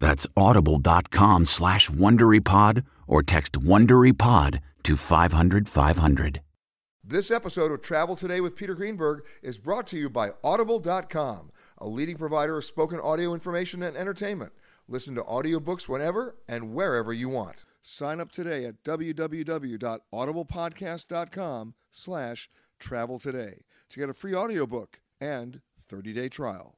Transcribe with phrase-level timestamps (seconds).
[0.00, 6.40] That's audible.com slash WonderyPod or text WonderyPod to 500 500.
[7.04, 11.88] This episode of Travel Today with Peter Greenberg is brought to you by Audible.com, a
[11.88, 14.52] leading provider of spoken audio information and entertainment.
[14.88, 17.64] Listen to audiobooks whenever and wherever you want.
[17.80, 26.28] Sign up today at www.audiblepodcast.com slash travel today to get a free audiobook and 30-day
[26.28, 26.77] trial.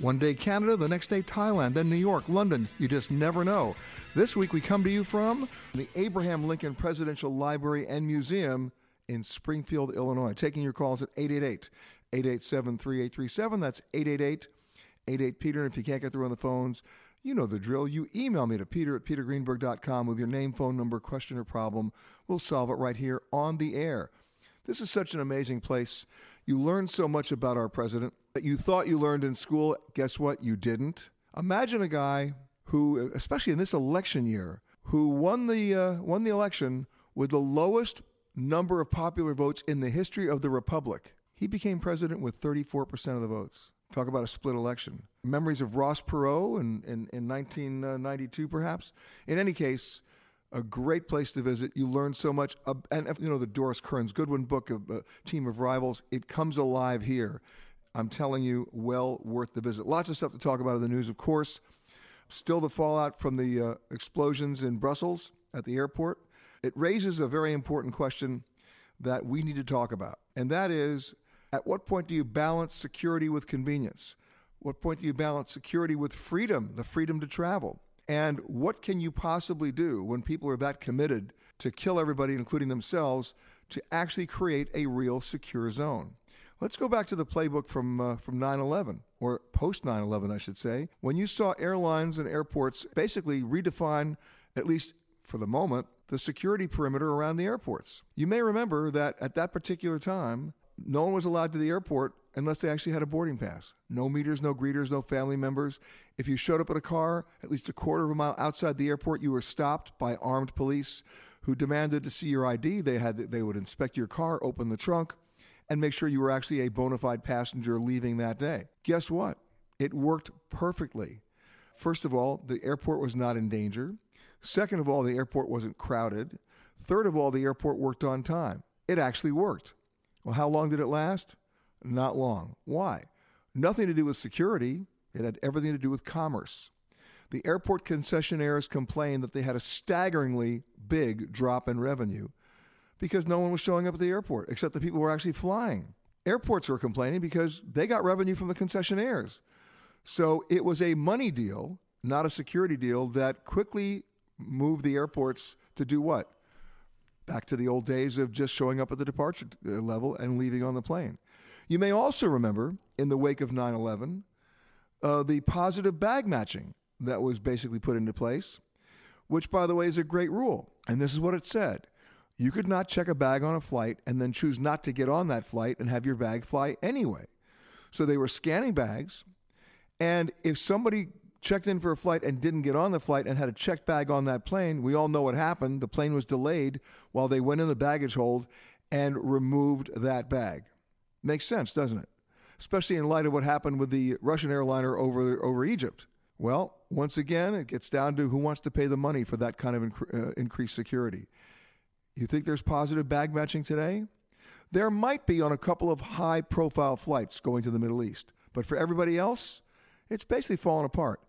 [0.00, 2.68] One day Canada, the next day Thailand, then New York, London.
[2.78, 3.74] You just never know.
[4.14, 8.70] This week we come to you from the Abraham Lincoln Presidential Library and Museum
[9.08, 10.34] in Springfield, Illinois.
[10.34, 11.70] Taking your calls at 888
[12.12, 13.60] 887 3837.
[13.60, 14.48] That's 888
[15.08, 15.64] 88 Peter.
[15.64, 16.84] And if you can't get through on the phones,
[17.24, 17.88] you know the drill.
[17.88, 21.92] You email me to peter at petergreenberg.com with your name, phone number, question, or problem.
[22.28, 24.10] We'll solve it right here on the air.
[24.64, 26.06] This is such an amazing place.
[26.46, 29.76] You learn so much about our president that you thought you learned in school.
[29.94, 30.44] Guess what?
[30.44, 31.10] You didn't.
[31.36, 32.34] Imagine a guy
[32.66, 37.40] who, especially in this election year, who won the uh, won the election with the
[37.40, 38.00] lowest
[38.36, 41.16] number of popular votes in the history of the republic.
[41.34, 43.72] He became president with 34% of the votes.
[43.92, 45.02] Talk about a split election.
[45.24, 48.92] Memories of Ross Perot in, in, in 1992, perhaps.
[49.26, 50.02] In any case,
[50.52, 51.72] a great place to visit.
[51.74, 52.56] You learn so much.
[52.66, 56.28] Uh, and, you know, the Doris Kearns Goodwin book, A uh, Team of Rivals, it
[56.28, 57.40] comes alive here.
[57.98, 59.84] I'm telling you, well worth the visit.
[59.84, 61.60] Lots of stuff to talk about in the news, of course.
[62.28, 66.18] Still the fallout from the uh, explosions in Brussels at the airport.
[66.62, 68.44] It raises a very important question
[69.00, 71.16] that we need to talk about, and that is
[71.52, 74.14] at what point do you balance security with convenience?
[74.60, 77.80] What point do you balance security with freedom, the freedom to travel?
[78.06, 82.68] And what can you possibly do when people are that committed to kill everybody, including
[82.68, 83.34] themselves,
[83.70, 86.14] to actually create a real secure zone?
[86.60, 90.58] Let's go back to the playbook from uh, from 9/11 or post 9/11, I should
[90.58, 94.16] say, when you saw airlines and airports basically redefine,
[94.56, 98.02] at least for the moment, the security perimeter around the airports.
[98.16, 100.52] You may remember that at that particular time,
[100.84, 103.74] no one was allowed to the airport unless they actually had a boarding pass.
[103.88, 105.78] No meters, no greeters, no family members.
[106.16, 108.78] If you showed up in a car at least a quarter of a mile outside
[108.78, 111.04] the airport, you were stopped by armed police
[111.42, 112.80] who demanded to see your ID.
[112.80, 115.14] They had they would inspect your car, open the trunk,
[115.70, 118.64] and make sure you were actually a bona fide passenger leaving that day.
[118.82, 119.38] Guess what?
[119.78, 121.20] It worked perfectly.
[121.76, 123.94] First of all, the airport was not in danger.
[124.40, 126.38] Second of all, the airport wasn't crowded.
[126.82, 128.62] Third of all, the airport worked on time.
[128.86, 129.74] It actually worked.
[130.24, 131.36] Well, how long did it last?
[131.84, 132.56] Not long.
[132.64, 133.04] Why?
[133.54, 134.86] Nothing to do with security.
[135.14, 136.70] It had everything to do with commerce.
[137.30, 142.28] The airport concessionaires complained that they had a staggeringly big drop in revenue
[142.98, 145.32] because no one was showing up at the airport except the people who were actually
[145.32, 145.94] flying.
[146.26, 149.40] Airports were complaining because they got revenue from the concessionaires.
[150.04, 154.04] So it was a money deal, not a security deal, that quickly
[154.38, 156.30] moved the airports to do what?
[157.26, 160.38] Back to the old days of just showing up at the departure uh, level and
[160.38, 161.18] leaving on the plane.
[161.68, 164.24] You may also remember, in the wake of 9 11,
[165.02, 168.58] uh, the positive bag matching that was basically put into place,
[169.28, 170.72] which, by the way, is a great rule.
[170.88, 171.86] And this is what it said
[172.38, 175.08] you could not check a bag on a flight and then choose not to get
[175.08, 177.26] on that flight and have your bag fly anyway.
[177.90, 179.24] So they were scanning bags.
[179.98, 181.08] And if somebody
[181.40, 183.86] checked in for a flight and didn't get on the flight and had a checked
[183.86, 185.80] bag on that plane, we all know what happened.
[185.80, 186.80] The plane was delayed
[187.10, 188.46] while they went in the baggage hold
[188.92, 190.64] and removed that bag.
[191.24, 192.08] Makes sense, doesn't it?
[192.60, 196.06] Especially in light of what happened with the Russian airliner over, over Egypt.
[196.38, 199.58] Well, once again, it gets down to who wants to pay the money for that
[199.58, 201.26] kind of uh, increased security.
[202.18, 204.02] You think there's positive bag matching today?
[204.72, 208.32] There might be on a couple of high profile flights going to the Middle East,
[208.52, 209.62] but for everybody else,
[210.10, 211.20] it's basically fallen apart.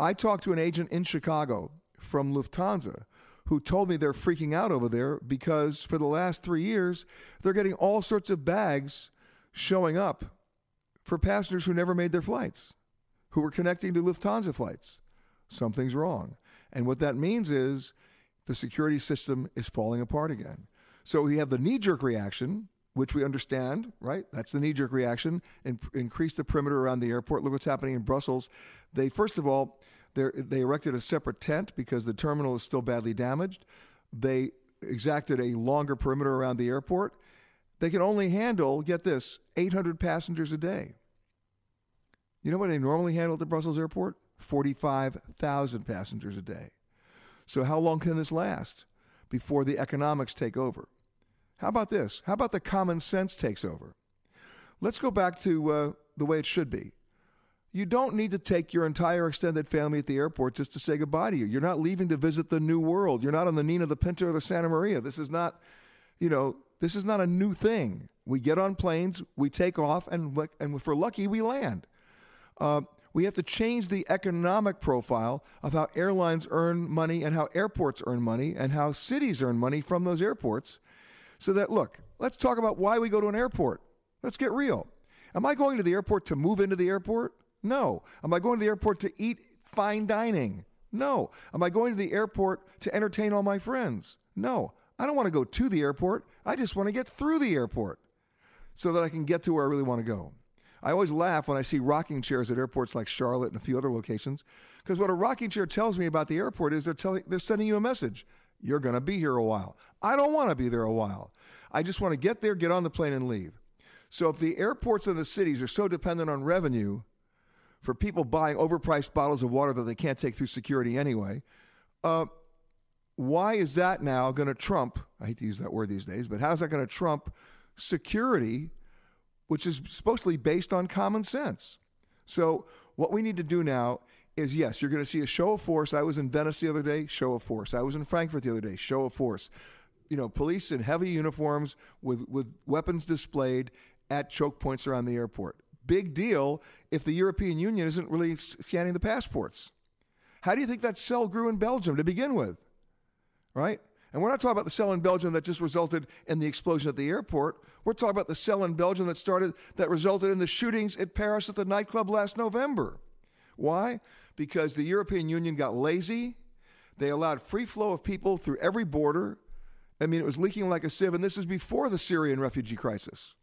[0.00, 3.02] I talked to an agent in Chicago from Lufthansa
[3.48, 7.04] who told me they're freaking out over there because for the last three years,
[7.42, 9.10] they're getting all sorts of bags
[9.52, 10.24] showing up
[11.02, 12.72] for passengers who never made their flights,
[13.30, 15.02] who were connecting to Lufthansa flights.
[15.48, 16.36] Something's wrong.
[16.72, 17.92] And what that means is
[18.46, 20.66] the security system is falling apart again.
[21.04, 24.24] So we have the knee jerk reaction, which we understand, right?
[24.32, 25.42] That's the knee jerk reaction.
[25.64, 27.44] And increase the perimeter around the airport.
[27.44, 28.48] Look what's happening in Brussels.
[28.92, 29.80] They, first of all,
[30.14, 33.66] they erected a separate tent because the terminal is still badly damaged.
[34.12, 34.52] They
[34.82, 37.14] exacted a longer perimeter around the airport.
[37.80, 40.94] They can only handle, get this, 800 passengers a day.
[42.42, 44.16] You know what they normally handle at the Brussels airport?
[44.38, 46.70] 45,000 passengers a day.
[47.46, 48.84] So, how long can this last
[49.28, 50.88] before the economics take over?
[51.58, 52.22] How about this?
[52.26, 53.94] How about the common sense takes over?
[54.80, 56.92] Let's go back to uh, the way it should be.
[57.72, 60.96] You don't need to take your entire extended family at the airport just to say
[60.96, 61.44] goodbye to you.
[61.44, 63.22] You're not leaving to visit the new world.
[63.22, 65.00] You're not on the Nina, the Pinta, or the Santa Maria.
[65.00, 65.60] This is not,
[66.18, 68.08] you know, this is not a new thing.
[68.24, 71.86] We get on planes, we take off, and, and if we're lucky, we land.
[72.58, 72.82] Uh,
[73.16, 78.02] we have to change the economic profile of how airlines earn money and how airports
[78.06, 80.80] earn money and how cities earn money from those airports.
[81.38, 83.80] So that, look, let's talk about why we go to an airport.
[84.22, 84.86] Let's get real.
[85.34, 87.32] Am I going to the airport to move into the airport?
[87.62, 88.02] No.
[88.22, 90.66] Am I going to the airport to eat fine dining?
[90.92, 91.30] No.
[91.54, 94.18] Am I going to the airport to entertain all my friends?
[94.36, 94.74] No.
[94.98, 96.26] I don't want to go to the airport.
[96.44, 97.98] I just want to get through the airport
[98.74, 100.32] so that I can get to where I really want to go.
[100.86, 103.76] I always laugh when I see rocking chairs at airports like Charlotte and a few
[103.76, 104.44] other locations,
[104.84, 107.66] because what a rocking chair tells me about the airport is they're telling they're sending
[107.66, 108.24] you a message.
[108.60, 109.76] You're going to be here a while.
[110.00, 111.32] I don't want to be there a while.
[111.72, 113.60] I just want to get there, get on the plane, and leave.
[114.10, 117.02] So if the airports and the cities are so dependent on revenue
[117.80, 121.42] for people buying overpriced bottles of water that they can't take through security anyway,
[122.04, 122.26] uh,
[123.16, 125.00] why is that now going to trump?
[125.20, 127.34] I hate to use that word these days, but how is that going to trump
[127.74, 128.70] security
[129.48, 131.78] which is supposedly based on common sense.
[132.24, 132.66] So,
[132.96, 134.00] what we need to do now
[134.36, 135.94] is yes, you're going to see a show of force.
[135.94, 137.74] I was in Venice the other day, show of force.
[137.74, 139.50] I was in Frankfurt the other day, show of force.
[140.08, 143.70] You know, police in heavy uniforms with, with weapons displayed
[144.10, 145.56] at choke points around the airport.
[145.86, 149.72] Big deal if the European Union isn't really scanning the passports.
[150.42, 152.58] How do you think that cell grew in Belgium to begin with?
[153.54, 153.80] Right?
[154.16, 156.88] And we're not talking about the cell in Belgium that just resulted in the explosion
[156.88, 157.58] at the airport.
[157.84, 161.14] We're talking about the cell in Belgium that started that resulted in the shootings at
[161.14, 162.96] Paris at the nightclub last November.
[163.56, 164.00] Why?
[164.34, 166.38] Because the European Union got lazy.
[166.96, 169.36] They allowed free flow of people through every border.
[170.00, 172.74] I mean, it was leaking like a sieve, and this is before the Syrian refugee
[172.74, 173.34] crisis.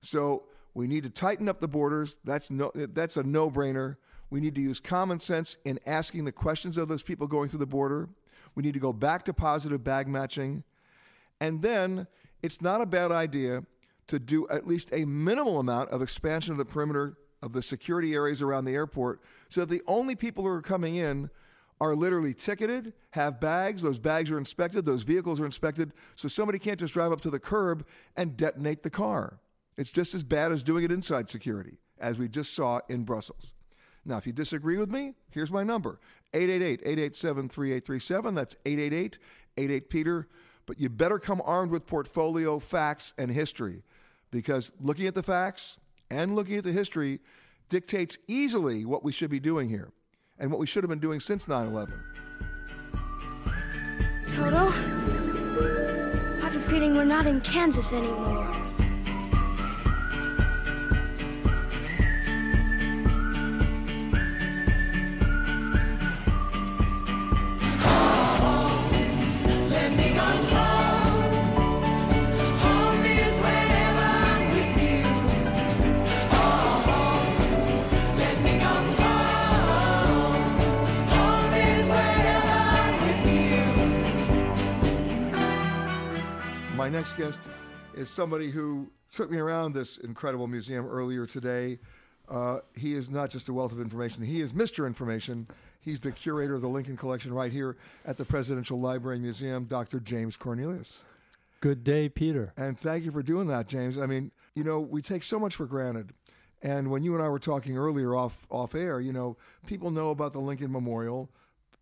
[0.00, 2.16] So we need to tighten up the borders.
[2.24, 3.98] That's no, that's a no-brainer.
[4.30, 7.60] We need to use common sense in asking the questions of those people going through
[7.60, 8.08] the border.
[8.54, 10.64] We need to go back to positive bag matching.
[11.40, 12.06] And then
[12.42, 13.64] it's not a bad idea
[14.08, 18.14] to do at least a minimal amount of expansion of the perimeter of the security
[18.14, 21.30] areas around the airport so that the only people who are coming in
[21.80, 26.58] are literally ticketed, have bags, those bags are inspected, those vehicles are inspected, so somebody
[26.58, 29.40] can't just drive up to the curb and detonate the car.
[29.76, 33.52] It's just as bad as doing it inside security, as we just saw in Brussels.
[34.06, 35.98] Now, if you disagree with me, here's my number
[36.32, 38.34] 888 887 3837.
[38.34, 39.18] That's 888
[39.58, 40.28] 88 Peter.
[40.64, 43.82] But you better come armed with portfolio facts and history
[44.30, 45.76] because looking at the facts
[46.10, 47.20] and looking at the history
[47.68, 49.90] dictates easily what we should be doing here.
[50.38, 51.94] and what we should have been doing since 9 11.
[54.34, 58.65] Toto, I have a feeling we're not in Kansas anymore.
[86.86, 87.40] My next guest
[87.96, 91.80] is somebody who took me around this incredible museum earlier today.
[92.28, 94.86] Uh, he is not just a wealth of information, he is Mr.
[94.86, 95.48] Information.
[95.80, 99.98] He's the curator of the Lincoln Collection right here at the Presidential Library Museum, Dr.
[99.98, 101.04] James Cornelius.
[101.60, 102.52] Good day, Peter.
[102.56, 103.98] And thank you for doing that, James.
[103.98, 106.12] I mean, you know, we take so much for granted.
[106.62, 110.10] And when you and I were talking earlier off off air, you know, people know
[110.10, 111.30] about the Lincoln Memorial,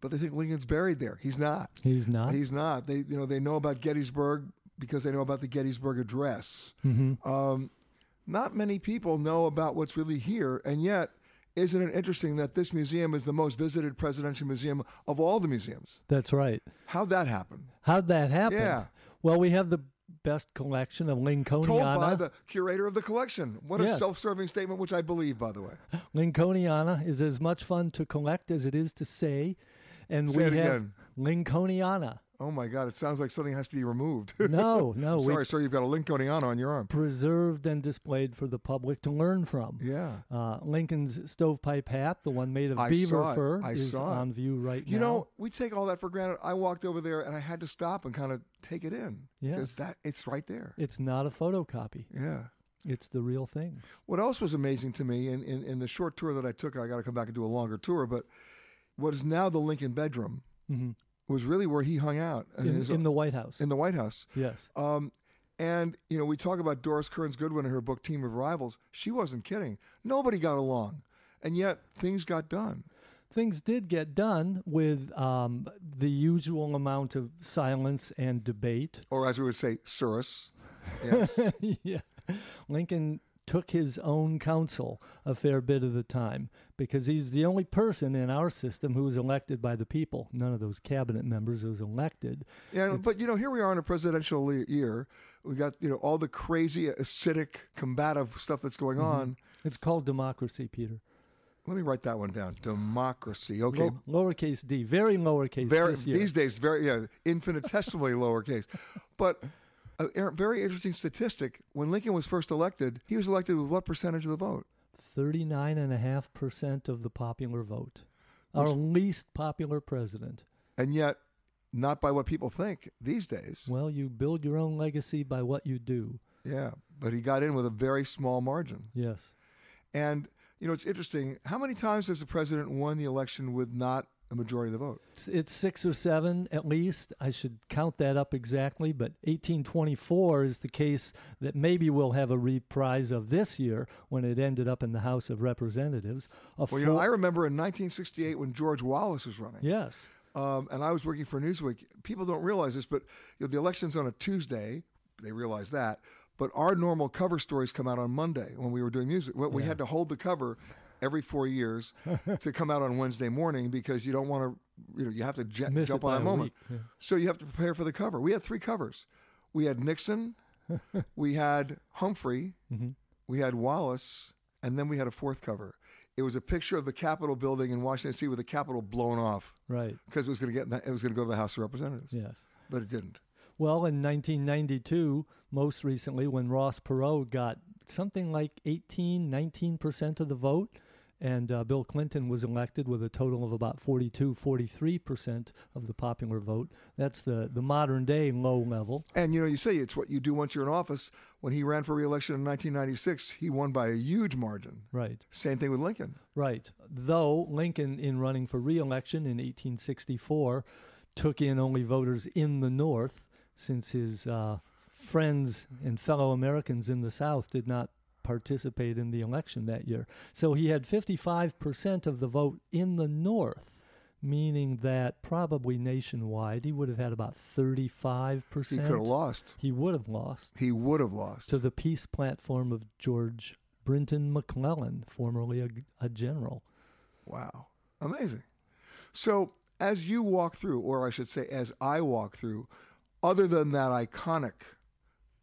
[0.01, 1.19] but they think Lincoln's buried there.
[1.23, 1.69] He's not.
[1.83, 2.33] He's not.
[2.33, 2.87] He's not.
[2.87, 4.45] They you know they know about Gettysburg
[4.79, 6.73] because they know about the Gettysburg Address.
[6.85, 7.71] Um,
[8.27, 11.11] not many people know about what's really here, and yet,
[11.57, 15.49] isn't it interesting that this museum is the most visited presidential museum of all the
[15.49, 16.03] museums?
[16.09, 16.63] That's right.
[16.87, 17.67] How'd that happen?
[17.83, 18.59] How'd that happen?
[18.59, 18.87] Yeah.
[19.23, 19.79] Well, we have the
[20.23, 21.67] best collection of Lincolniana.
[21.67, 23.59] Told by the curator of the collection.
[23.67, 25.75] What a self-serving statement, which I believe, by the way.
[26.15, 29.57] Lincolniana is as much fun to collect as it is to say.
[30.09, 30.93] And Say we have again.
[31.19, 32.19] Lincolniana.
[32.41, 32.89] Oh my God!
[32.89, 34.35] It sounds like something has to be removed.
[34.51, 35.61] No, no, we Sorry, sir.
[35.61, 36.87] You've got a Lincolniana on on your arm.
[36.89, 39.79] preserved and displayed for the public to learn from.
[39.83, 40.17] Yeah.
[40.31, 44.57] Uh, Lincoln's stovepipe hat, the one made of I beaver fur, I is on view
[44.57, 45.07] right You now.
[45.07, 46.39] You know, we take all that for granted.
[46.43, 49.29] I walked over there and I had to stop and kind of take it in
[49.41, 49.73] because Yes.
[49.77, 50.75] that it's right there.
[50.77, 52.07] it's not a photocopy.
[52.13, 52.45] Yeah.
[52.85, 53.81] It's the real thing.
[54.07, 56.77] What else was amazing to me in, in, in the short tour that I took,
[56.77, 58.25] I got to come back and do a longer tour, but
[58.97, 60.95] what is now the Lincoln bedroom Mhm.
[61.29, 63.61] Was really where he hung out and In, his- in the White House.
[63.61, 64.27] in the White House.
[64.35, 64.69] yes.
[64.77, 65.13] Um,
[65.59, 68.79] and you know, we talk about Doris Kearns Goodwin and her book Team of Rivals.
[68.91, 69.79] She wasn't kidding.
[70.03, 71.03] Nobody got along,
[71.43, 72.85] and yet things got done.
[73.33, 75.67] things did get done with um,
[75.99, 79.01] the usual amount of silence and debate.
[79.11, 80.51] Or as we would say, Surus.
[81.05, 81.39] Yes.
[81.83, 82.01] yeah.
[82.69, 87.65] Lincoln took his own counsel a fair bit of the time because he's the only
[87.65, 90.29] person in our system who was elected by the people.
[90.33, 92.45] None of those cabinet members was elected.
[92.73, 95.07] Yeah, It's- but you know, here we are in a presidential year.
[95.45, 99.07] We got you know all the crazy, acidic, combative stuff that's going Mm-hmm.
[99.07, 99.37] on.
[99.65, 101.01] It's called democracy, Peter.
[101.67, 102.55] Let me write that one down.
[102.61, 103.63] Democracy.
[103.63, 103.91] Okay.
[104.07, 106.19] Low- lowercase d, very lowercase very this year.
[106.19, 108.67] these days, very yeah, infinitesimally lowercase.
[109.17, 109.43] But
[109.99, 114.25] a very interesting statistic: when Lincoln was first elected, he was elected with what percentage
[114.25, 114.67] of the vote?
[115.17, 118.03] 39.5% of the popular vote.
[118.55, 120.45] Our least popular president.
[120.79, 121.17] And yet,
[121.73, 123.67] not by what people think these days.
[123.69, 126.21] Well, you build your own legacy by what you do.
[126.45, 128.85] Yeah, but he got in with a very small margin.
[128.95, 129.33] Yes.
[129.93, 130.29] And
[130.61, 131.39] you know, it's interesting.
[131.45, 134.85] How many times has the president won the election with not a majority of the
[134.85, 135.01] vote?
[135.13, 137.13] It's, it's six or seven at least.
[137.21, 142.31] I should count that up exactly, but 1824 is the case that maybe we'll have
[142.31, 146.29] a reprise of this year when it ended up in the House of Representatives.
[146.59, 149.61] A Well, you know, I remember in 1968 when George Wallace was running.
[149.63, 150.09] yes.
[150.35, 151.85] um, and I was working for Newsweek.
[152.03, 153.03] People don't realize this, but
[153.39, 154.83] you know, the election's on a Tuesday.
[155.23, 156.01] They realize that.
[156.37, 159.37] But our normal cover stories come out on Monday when we were doing music.
[159.37, 160.59] We we had to hold the cover
[161.05, 161.93] every four years
[162.41, 165.37] to come out on Wednesday morning because you don't want to, you know, you have
[165.37, 166.53] to j- jump on that moment.
[166.71, 166.79] yeah.
[166.99, 168.21] So you have to prepare for the cover.
[168.21, 169.07] We had three covers.
[169.53, 170.35] We had Nixon,
[171.17, 172.89] we had Humphrey, Mm-hmm.
[173.29, 174.33] we had Wallace,
[174.63, 175.75] and then we had a fourth cover.
[176.17, 178.29] It was a picture of the Capitol building in Washington D.C.
[178.29, 179.97] with the Capitol blown off Right.
[180.07, 181.59] because it was going to get it was going to go to the House of
[181.63, 182.35] Representatives, Yes.
[182.71, 183.19] but it didn't.
[183.59, 190.35] Well, in 1992, most recently, when Ross Perot got something like 18, 19% of the
[190.35, 190.71] vote,
[191.21, 195.95] and uh, Bill Clinton was elected with a total of about 42, 43% of the
[195.95, 196.71] popular vote.
[196.97, 199.05] That's the, the modern day low level.
[199.15, 201.11] And you know, you say it's what you do once you're in office.
[201.41, 204.83] When he ran for reelection in 1996, he won by a huge margin.
[204.93, 205.25] Right.
[205.31, 206.17] Same thing with Lincoln.
[206.35, 206.71] Right.
[206.91, 210.65] Though Lincoln, in running for reelection in 1864,
[211.15, 213.23] took in only voters in the North,
[213.57, 214.59] since his uh,
[214.99, 217.91] friends and fellow Americans in the South did not
[218.25, 220.09] participate in the election that year.
[220.33, 223.71] So he had 55% of the vote in the North,
[224.21, 228.69] meaning that probably nationwide he would have had about 35%.
[228.69, 229.55] He could have lost.
[229.59, 231.51] He would have lost He would have lost.
[231.51, 235.69] to the peace platform of George Brinton McClellan, formerly a,
[236.01, 236.65] a general.
[237.25, 237.67] Wow.
[238.01, 238.43] Amazing.
[239.13, 242.69] So, as you walk through, or I should say, as I walk through,
[243.23, 244.63] other than that iconic,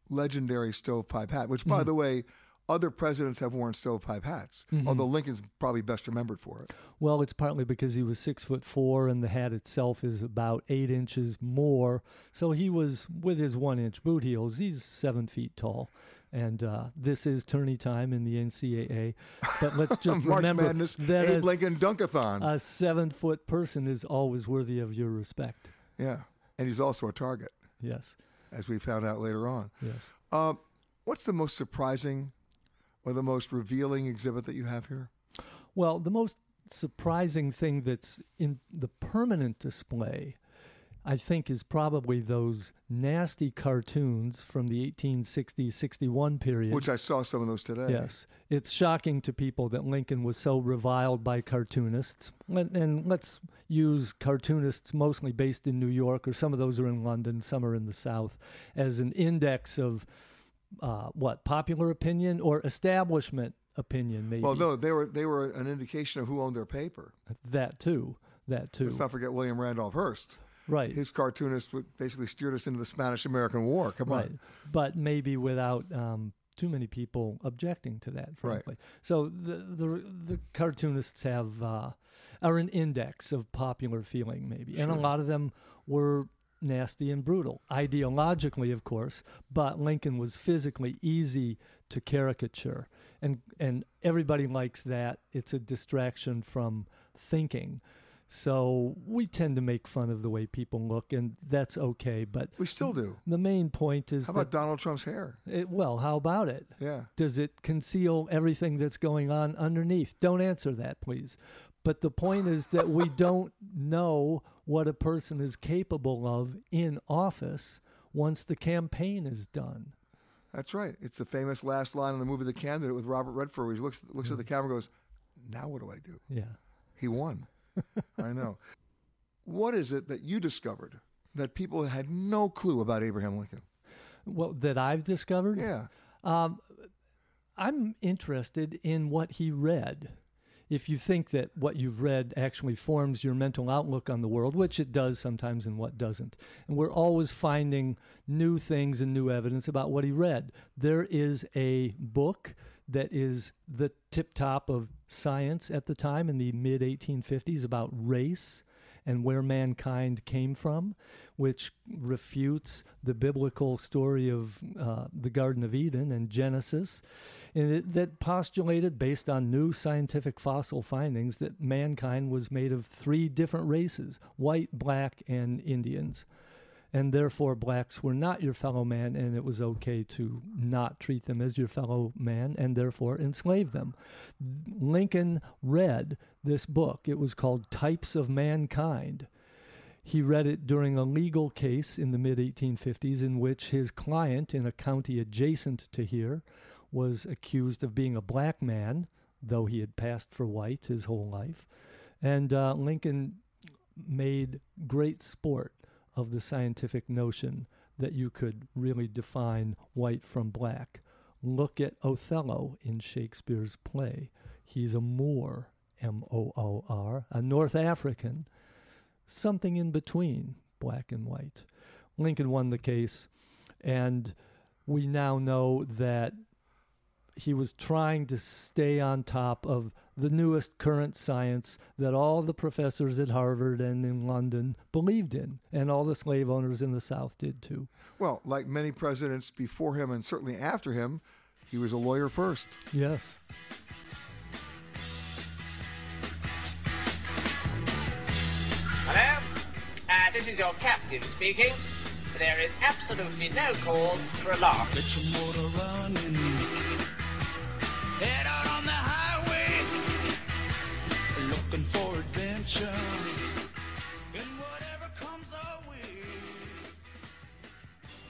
[0.09, 1.85] legendary stovepipe hat, which, by mm-hmm.
[1.85, 2.23] the way,
[2.69, 6.71] other presidents have worn stovepipe hats, although Lincoln's probably best remembered for it.
[6.99, 10.63] Well, it's partly because he was six foot four, and the hat itself is about
[10.69, 12.01] eight inches more.
[12.31, 14.57] So he was with his one inch boot heels.
[14.57, 15.91] He's seven feet tall,
[16.31, 19.15] and uh, this is tourney time in the NCAA.
[19.59, 22.41] But let's just March remember Madness, that Abe Lincoln Dunkathon.
[22.41, 25.69] a seven foot person is always worthy of your respect.
[25.97, 26.17] yeah.
[26.59, 27.49] And he's also a target,
[27.81, 28.15] Yes,
[28.51, 29.71] as we found out later on.
[29.81, 30.09] yes.
[30.31, 30.59] Um,
[31.05, 32.31] what's the most surprising
[33.05, 35.09] or the most revealing exhibit that you have here?
[35.75, 36.37] Well, the most
[36.69, 40.35] surprising thing that's in the permanent display,
[41.03, 46.73] I think, is probably those nasty cartoons from the 1860 61 period.
[46.73, 47.87] Which I saw some of those today.
[47.89, 48.27] Yes.
[48.49, 52.31] It's shocking to people that Lincoln was so reviled by cartoonists.
[52.47, 57.03] And let's use cartoonists mostly based in New York, or some of those are in
[57.03, 58.37] London, some are in the South,
[58.75, 60.05] as an index of
[60.81, 64.41] uh, what, popular opinion or establishment opinion, maybe.
[64.41, 67.13] Well, no, they were they were an indication of who owned their paper.
[67.49, 68.17] That too.
[68.47, 68.85] That too.
[68.85, 70.37] Let's not forget William Randolph Hearst.
[70.67, 70.91] right.
[70.91, 73.91] His cartoonist would basically steered us into the Spanish-American War.
[73.91, 74.25] Come right.
[74.25, 74.39] on.
[74.71, 78.55] But maybe without um, too many people objecting to that, Right.
[78.63, 78.77] frankly.
[79.01, 81.91] So the, the the cartoonists have uh,
[82.41, 85.51] are an index of popular feeling, maybe, and a lot of them
[85.87, 86.27] were
[86.61, 89.23] nasty and brutal, ideologically, of course.
[89.51, 91.57] But Lincoln was physically easy
[91.89, 92.87] to caricature,
[93.21, 95.19] and and everybody likes that.
[95.31, 97.81] It's a distraction from thinking.
[98.33, 102.23] So we tend to make fun of the way people look, and that's okay.
[102.23, 103.17] But We still do.
[103.27, 105.37] the main point is How about Donald Trump's hair?
[105.45, 106.65] it, well, how about it?
[106.79, 107.01] Yeah.
[107.17, 110.13] Does it conceal everything that's going on underneath?
[110.21, 111.35] Don't answer that, please.
[111.83, 116.99] But the point is that we don't know what a person is capable of in
[117.07, 117.81] office
[118.13, 119.93] once the campaign is done.
[120.53, 120.95] That's right.
[121.01, 123.81] It's the famous last line in the movie The Candidate with Robert Redford where he
[123.81, 124.89] looks looks at the camera and goes,
[125.49, 126.19] Now what do I do?
[126.29, 126.55] Yeah.
[126.95, 127.47] He won.
[128.21, 128.57] I know.
[129.45, 130.99] What is it that you discovered
[131.35, 133.61] that people had no clue about Abraham Lincoln?
[134.25, 135.57] Well, that I've discovered?
[135.57, 135.87] Yeah.
[136.23, 136.59] Um,
[137.57, 140.09] I'm interested in what he read.
[140.71, 144.55] If you think that what you've read actually forms your mental outlook on the world,
[144.55, 149.29] which it does sometimes and what doesn't, and we're always finding new things and new
[149.29, 150.53] evidence about what he read.
[150.77, 152.55] There is a book
[152.87, 157.89] that is the tip top of science at the time in the mid 1850s about
[157.91, 158.63] race
[159.05, 160.95] and where mankind came from,
[161.35, 167.01] which refutes the biblical story of uh, the Garden of Eden and Genesis,
[167.55, 172.85] and it, that postulated, based on new scientific fossil findings, that mankind was made of
[172.85, 176.25] three different races white, black, and Indians.
[176.93, 181.25] And therefore, blacks were not your fellow man, and it was okay to not treat
[181.25, 183.95] them as your fellow man and therefore enslave them.
[184.77, 187.01] Lincoln read this book.
[187.07, 189.27] It was called Types of Mankind.
[190.03, 194.53] He read it during a legal case in the mid 1850s in which his client
[194.53, 196.41] in a county adjacent to here
[196.91, 199.07] was accused of being a black man,
[199.41, 201.65] though he had passed for white his whole life.
[202.21, 203.35] And uh, Lincoln
[204.07, 205.73] made great sport
[206.15, 211.01] of the scientific notion that you could really define white from black.
[211.43, 214.29] Look at Othello in Shakespeare's play.
[214.63, 215.69] He's a Moor,
[216.01, 218.47] M O O R, a North African,
[219.27, 221.63] something in between black and white.
[222.17, 223.27] Lincoln won the case,
[223.81, 224.33] and
[224.85, 226.33] we now know that
[227.35, 232.53] he was trying to stay on top of the newest current science that all the
[232.53, 237.01] professors at Harvard and in London believed in, and all the slave owners in the
[237.01, 237.87] South did too.
[238.19, 241.21] Well, like many presidents before him and certainly after him,
[241.69, 242.67] he was a lawyer first.
[242.91, 243.37] Yes.
[250.51, 251.71] Is your captain speaking.
[252.37, 254.87] There is absolutely no cause for alarm.
[254.93, 256.35] Get your motor running.
[258.19, 259.69] Head out on the highway.
[261.47, 262.89] Looking for adventure.
[264.33, 266.19] And whatever comes our way.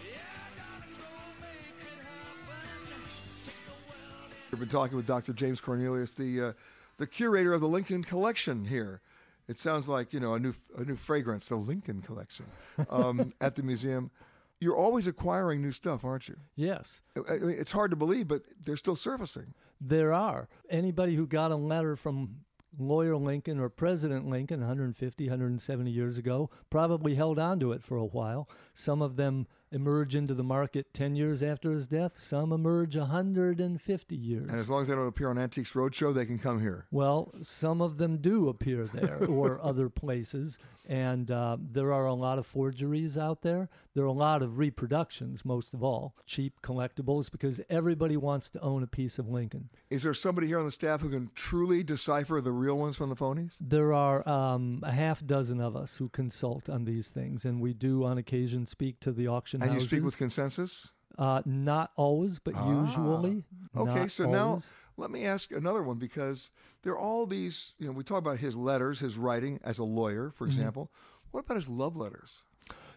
[0.05, 0.21] Yeah,
[0.57, 1.09] gotta go
[1.41, 3.01] make it happen.
[3.45, 5.33] Take the world in We've been talking with Dr.
[5.33, 6.53] James Cornelius, the uh,
[6.97, 9.01] the curator of the Lincoln Collection here.
[9.47, 12.45] It sounds like you know a new a new fragrance, the Lincoln Collection,
[12.89, 14.11] um, at the museum.
[14.59, 16.37] You're always acquiring new stuff, aren't you?
[16.55, 17.01] Yes.
[17.15, 19.55] I mean, it's hard to believe, but they're still surfacing.
[19.79, 20.47] There are.
[20.69, 22.41] Anybody who got a letter from
[22.77, 27.97] Lawyer Lincoln or President Lincoln 150, 170 years ago probably held on to it for
[27.97, 28.47] a while.
[28.75, 34.15] Some of them emerge into the market 10 years after his death, some emerge 150
[34.15, 34.49] years.
[34.49, 36.85] And as long as they don't appear on Antiques Roadshow, they can come here.
[36.91, 40.57] Well, some of them do appear there or other places,
[40.87, 43.69] and uh, there are a lot of forgeries out there.
[43.93, 48.59] There are a lot of reproductions, most of all, cheap collectibles, because everybody wants to
[48.61, 49.69] own a piece of Lincoln.
[49.89, 53.09] Is there somebody here on the staff who can truly decipher the real ones from
[53.09, 53.53] the phonies?
[53.59, 57.73] There are um, a half dozen of us who consult on these things, and we
[57.73, 60.89] do on occasion speak to the auction And you speak with consensus?
[61.17, 62.83] uh, not always, but Ah.
[62.83, 63.43] usually.
[63.75, 64.59] Okay, so now
[64.97, 66.49] let me ask another one because
[66.83, 69.83] there are all these, you know, we talk about his letters, his writing as a
[69.83, 70.59] lawyer, for Mm-hmm.
[70.59, 70.91] example.
[71.31, 72.43] What about his love letters?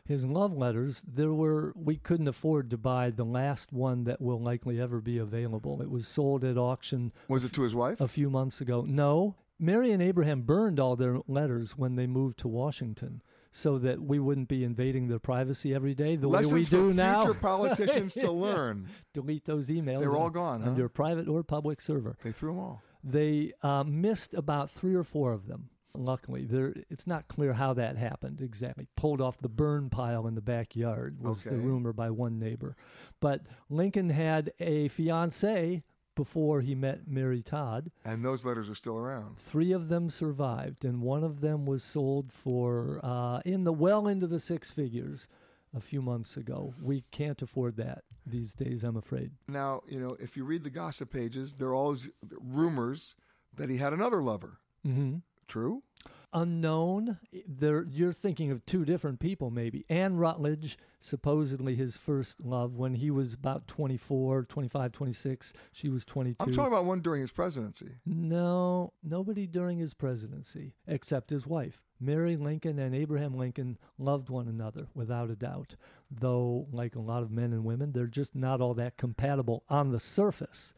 [0.07, 4.39] his love letters there were we couldn't afford to buy the last one that will
[4.39, 8.03] likely ever be available it was sold at auction Was it to his wife?
[8.03, 12.39] a few months ago no mary and abraham burned all their letters when they moved
[12.41, 13.23] to washington
[13.57, 16.69] so that we wouldn't be invading their privacy every day the Lessons way we do
[16.69, 18.89] for do future now politicians to learn.
[19.13, 20.77] delete those emails They're all gone, on huh?
[20.77, 22.83] your private or public server They threw them all.
[23.05, 25.71] they uh, missed about three or four of them.
[25.97, 28.89] Luckily, there it's not clear how that happened exactly.
[28.97, 32.75] Pulled off the burn pile in the backyard was the rumor by one neighbor.
[33.21, 35.85] But Lincoln had a fiancee
[36.15, 37.91] before he met Mary Todd.
[38.05, 39.39] And those letters are still around.
[39.39, 44.07] Three of them survived, and one of them was sold for uh, in the well
[44.07, 45.29] into the six figures
[45.77, 46.75] a few months ago.
[46.81, 49.33] We can't afford that these days, I'm afraid.
[49.49, 53.17] Now, you know, if you read the gossip pages, there are always rumors
[53.57, 54.59] that he had another lover.
[54.87, 55.17] Mm-hmm.
[55.47, 55.83] True?
[56.35, 57.19] Unknown.
[57.47, 59.87] There, you're thinking of two different people, maybe.
[59.89, 65.53] Anne Rutledge, supposedly his first love, when he was about 24, 25, 26.
[65.73, 66.37] She was 22.
[66.41, 67.93] I'm talking about one during his presidency.
[68.05, 71.81] no, nobody during his presidency except his wife.
[72.01, 75.77] Mary Lincoln and Abraham Lincoln loved one another without a doubt.
[76.11, 79.91] Though, like a lot of men and women, they're just not all that compatible on
[79.91, 80.75] the surface.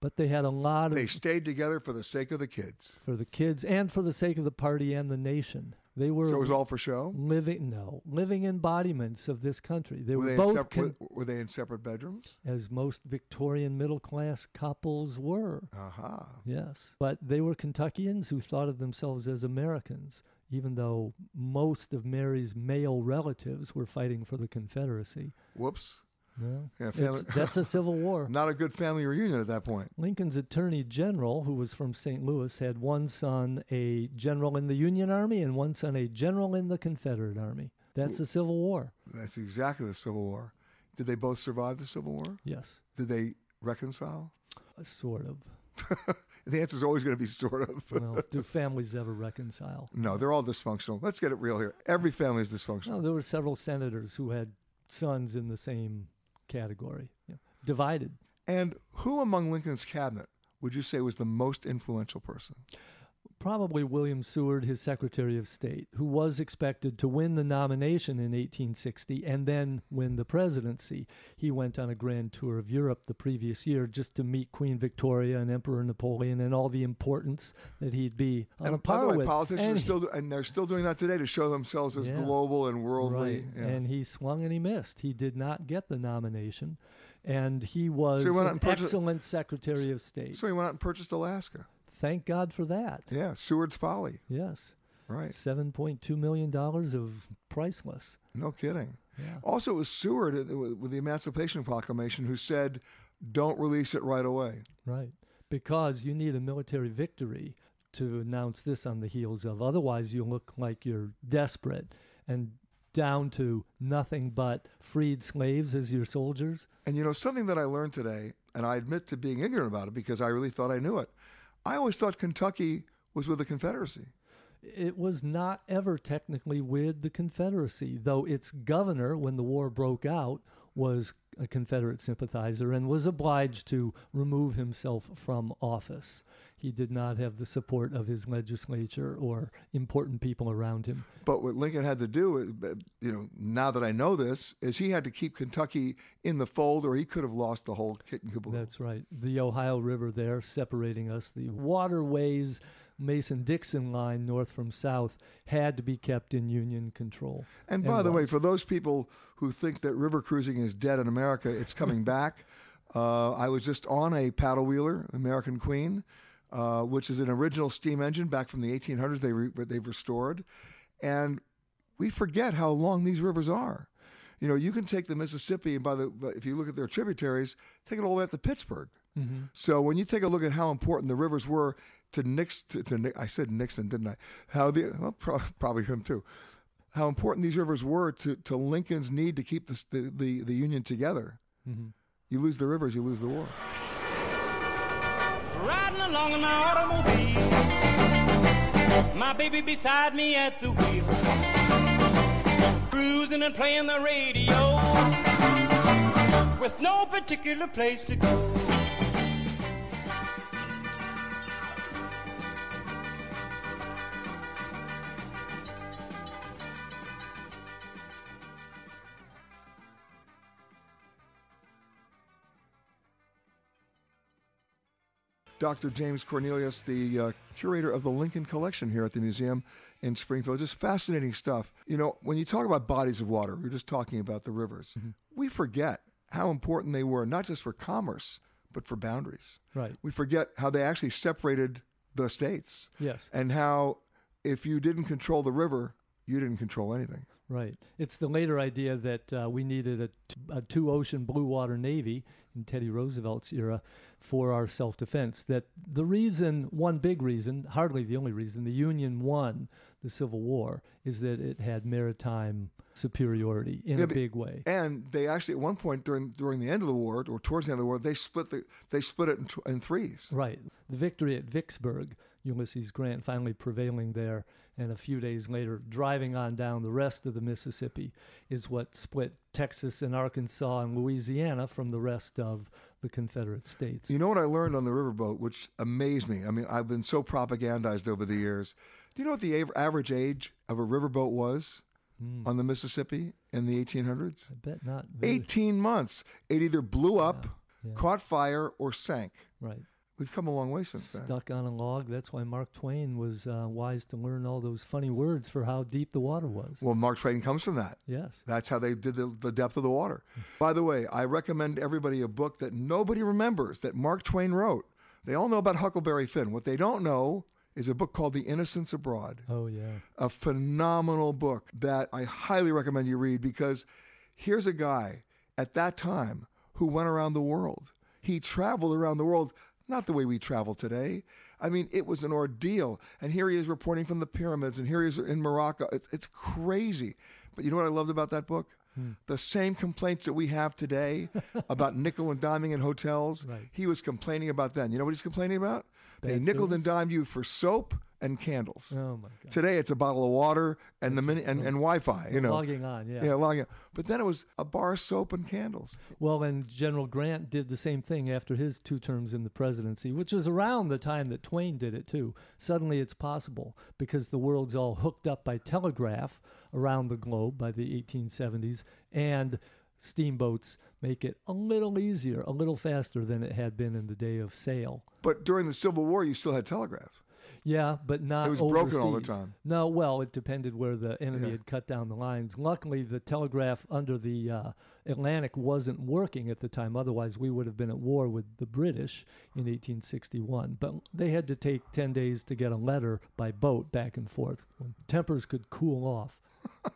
[0.00, 2.98] But they had a lot of They stayed together for the sake of the kids.
[3.04, 5.74] for the kids and for the sake of the party and the nation.
[5.96, 7.12] They were So it was all for show?
[7.16, 10.00] living no living embodiments of this country.
[10.02, 12.38] They Were were, they, both sep- con- were, were they in separate bedrooms?
[12.46, 15.64] as most Victorian middle class couples were.
[15.76, 16.28] Aha.
[16.44, 22.06] Yes, but they were Kentuckians who thought of themselves as Americans, even though most of
[22.06, 25.32] Mary's male relatives were fighting for the Confederacy.
[25.56, 26.04] Whoops.
[26.40, 28.26] No, Yeah, family- that's a civil war.
[28.28, 29.90] Not a good family reunion at that point.
[29.96, 32.22] Lincoln's attorney general, who was from St.
[32.24, 36.54] Louis, had one son a general in the Union Army and one son a general
[36.54, 37.70] in the Confederate Army.
[37.94, 38.92] That's a civil war.
[39.12, 40.52] That's exactly the Civil War.
[40.96, 42.36] Did they both survive the Civil War?
[42.44, 44.32] Yes, Did they reconcile?
[44.56, 46.16] uh, sort of.
[46.46, 47.82] The answer is always going to be sort of.
[47.92, 49.90] Well, do families ever reconcile?
[49.92, 50.98] no, they're all dysfunctional.
[51.02, 51.74] Let's get it real here.
[51.84, 52.86] Every family is dysfunctional.
[52.88, 54.52] No, there were several senators who had
[54.86, 56.06] sons in the same
[56.48, 57.10] category,
[57.64, 58.12] divided.
[58.46, 60.26] And who among Lincoln's cabinet
[60.60, 62.56] would you say was the most influential person?
[63.40, 68.32] Probably William Seward, his Secretary of State, who was expected to win the nomination in
[68.32, 71.06] 1860 and then win the presidency.
[71.36, 74.76] He went on a grand tour of Europe the previous year just to meet Queen
[74.78, 78.78] Victoria and Emperor Napoleon and all the importance that he'd be on a and uh,
[78.82, 79.26] by the way, with.
[79.26, 82.08] politicians And are still, do- and they're still doing that today to show themselves as
[82.08, 82.16] Yeah.
[82.20, 83.18] global and worldly.
[83.40, 83.44] Right.
[83.56, 83.66] Yeah.
[83.68, 85.00] And he swung and he missed.
[85.00, 86.76] He did not get the nomination.
[87.24, 90.36] And he was he an purchased- excellent Secretary of State.
[90.36, 91.66] so he went out and purchased Alaska.
[91.98, 93.02] Thank God for that.
[93.10, 94.20] Yeah, Seward's Folly.
[94.28, 94.74] Yes.
[95.08, 95.30] Right.
[95.30, 98.18] $7.2 million of priceless.
[98.34, 98.96] No kidding.
[99.18, 99.38] Yeah.
[99.42, 102.80] Also, it was Seward with the Emancipation Proclamation who said,
[103.32, 105.10] "Don't release it right away." Right.
[105.50, 107.56] Because you need a military victory
[107.94, 109.60] to announce this on the heels of.
[109.60, 111.94] Otherwise, you look like you're desperate
[112.28, 112.52] and
[112.92, 116.68] down to nothing but freed slaves as your soldiers.
[116.86, 119.88] And you know something that I learned today, and I admit to being ignorant about
[119.88, 121.10] it because I really thought I knew it.
[121.68, 124.06] I always thought Kentucky was with the Confederacy.
[124.62, 130.06] It was not ever technically with the Confederacy, though its governor, when the war broke
[130.06, 130.40] out,
[130.74, 136.24] was a Confederate sympathizer and was obliged to remove himself from office.
[136.60, 141.04] He did not have the support of his legislature or important people around him.
[141.24, 144.78] But what Lincoln had to do, uh, you know, now that I know this, is
[144.78, 145.94] he had to keep Kentucky
[146.24, 148.58] in the fold, or he could have lost the whole kit and caboodle.
[148.58, 149.04] That's right.
[149.12, 152.60] The Ohio River there separating us, the waterways,
[152.98, 155.16] Mason Dixon line north from south,
[155.46, 157.44] had to be kept in Union control.
[157.68, 161.06] And by the way, for those people who think that river cruising is dead in
[161.06, 162.44] America, it's coming back.
[162.94, 166.02] Uh, I was just on a paddle wheeler, American Queen.
[166.52, 169.20] Uh, which is an original steam engine back from the 1800s.
[169.20, 170.44] They re- they've restored,
[171.02, 171.40] and
[171.98, 173.88] we forget how long these rivers are.
[174.40, 176.86] You know, you can take the Mississippi, and by the if you look at their
[176.86, 178.88] tributaries, take it all the way up to Pittsburgh.
[179.52, 181.74] So when you take a look at how important the rivers were
[182.12, 184.16] to Nixon, to, to I said Nixon, didn't I?
[184.48, 186.22] How the well, pro- probably him too.
[186.90, 190.54] How important these rivers were to, to Lincoln's need to keep this, the, the the
[190.54, 191.40] Union together.
[192.30, 193.48] You lose the rivers, you lose the war.
[195.66, 197.42] Riding along in my automobile.
[199.16, 201.04] My baby beside me at the wheel.
[202.90, 204.80] Cruising and playing the radio.
[206.60, 208.67] With no particular place to go.
[225.68, 225.90] Dr.
[225.90, 229.62] James Cornelius, the uh, curator of the Lincoln Collection here at the museum
[230.00, 230.58] in Springfield.
[230.60, 231.74] Just fascinating stuff.
[231.86, 234.96] You know, when you talk about bodies of water, we're just talking about the rivers.
[235.36, 236.00] We forget
[236.30, 238.40] how important they were, not just for commerce,
[238.72, 239.60] but for boundaries.
[239.74, 239.94] Right.
[240.02, 241.82] We forget how they actually separated
[242.14, 243.28] the states Yes.
[243.30, 243.98] and how
[244.44, 247.26] if you didn't control the river, you didn't control anything.
[247.50, 247.76] Right.
[247.98, 251.76] It's the later idea that uh, we needed a, t- a two ocean blue water
[251.76, 252.24] navy
[252.56, 253.82] in Teddy Roosevelt's era
[254.20, 255.42] for our self defense.
[255.44, 259.68] That the reason, one big reason, hardly the only reason, the Union won
[260.02, 264.62] the Civil War is that it had maritime superiority in Yeah, a big way.
[264.66, 267.66] And they actually, at one point during during the end of the war, or towards
[267.66, 270.28] the end of the war, they split the they split it in, tw- in threes.
[270.32, 270.58] Right.
[270.90, 272.16] The victory at Vicksburg,
[272.48, 274.44] Ulysses Grant finally prevailing there,
[274.78, 278.12] and a few days later driving on down the rest of the Mississippi
[278.48, 282.70] is what split Texas and Arkansas and Louisiana from the rest of
[283.02, 284.10] the Confederate States.
[284.10, 286.44] You know what I learned on the riverboat, which amazed me?
[286.46, 288.74] I mean, I've been so propagandized over the years.
[289.14, 291.82] Do you know what the average age of a riverboat was
[292.18, 292.46] hmm.
[292.46, 294.50] on the Mississippi in the 1800s?
[294.50, 295.06] I bet not.
[295.14, 296.24] very- 18 months.
[296.48, 297.46] It either blew up,
[297.84, 297.92] yeah.
[297.94, 299.32] caught fire, or sank.
[299.60, 299.82] Right.
[300.18, 301.24] We've come a long way since then.
[301.26, 302.08] Stuck on a log.
[302.08, 305.84] That's why Mark Twain was uh, wise to learn all those funny words for how
[305.84, 306.78] deep the water was.
[306.80, 307.98] Well, Mark Twain comes from that.
[308.06, 308.42] Yes.
[308.46, 310.24] That's how they did the, the depth of the water.
[310.58, 314.86] By the way, I recommend everybody a book that nobody remembers that Mark Twain wrote.
[315.24, 316.50] They all know about Huckleberry Finn.
[316.52, 317.44] What they don't know
[317.76, 319.42] is a book called The Innocents Abroad.
[319.48, 320.00] Oh, yeah.
[320.16, 323.84] a phenomenal book that I highly recommend you read because
[324.34, 325.22] here's a guy
[325.56, 327.92] at that time who went around the world.
[328.20, 329.52] He traveled around the world,
[329.88, 331.22] not the way we travel today.
[331.60, 333.00] I mean, it was an ordeal.
[333.20, 335.88] And here he is reporting from the pyramids, and here he is in Morocco.
[335.92, 337.16] It's, it's crazy.
[337.56, 338.68] But you know what I loved about that book?
[338.94, 339.12] Hmm.
[339.26, 341.28] The same complaints that we have today
[341.68, 343.68] about nickel and diming in hotels, Right.
[343.72, 344.92] he was complaining about then.
[344.92, 345.86] You know what he's complaining about?
[346.20, 348.92] They nickel and dimed you for soap and candles.
[348.96, 349.50] Oh, my God.
[349.50, 351.66] Today it's a bottle of water and the mini and, oh.
[351.66, 352.28] and Wi-Fi.
[352.32, 353.24] You know, Logging on, yeah.
[353.24, 353.62] yeah, logging.
[353.62, 353.66] on.
[353.94, 355.98] But then it was a bar of soap and candles.
[356.18, 360.12] Well, and General Grant did the same thing after his two terms in the presidency,
[360.12, 362.34] which was around the time that Twain did it too.
[362.58, 366.40] Suddenly it's possible because the world's all hooked up by telegraph
[366.74, 369.58] around the globe by the 1870s, and
[370.00, 374.14] steamboats make it a little easier, a little faster than it had been in the
[374.14, 375.02] day of sail.
[375.22, 377.22] But during the Civil War, you still had telegraph.
[377.64, 378.46] Yeah, but not.
[378.46, 379.54] It was broken all the time.
[379.64, 381.52] No, well, it depended where the enemy Yeah.
[381.52, 382.56] had cut down the lines.
[382.56, 384.72] Luckily, the telegraph under the uh,
[385.06, 386.96] Atlantic wasn't working at the time.
[386.96, 390.78] Otherwise, we would have been at war with the British in 1861.
[390.80, 394.30] But they had to take 10 days to get a letter by boat back and
[394.30, 394.64] forth.
[394.78, 396.38] When tempers could cool off.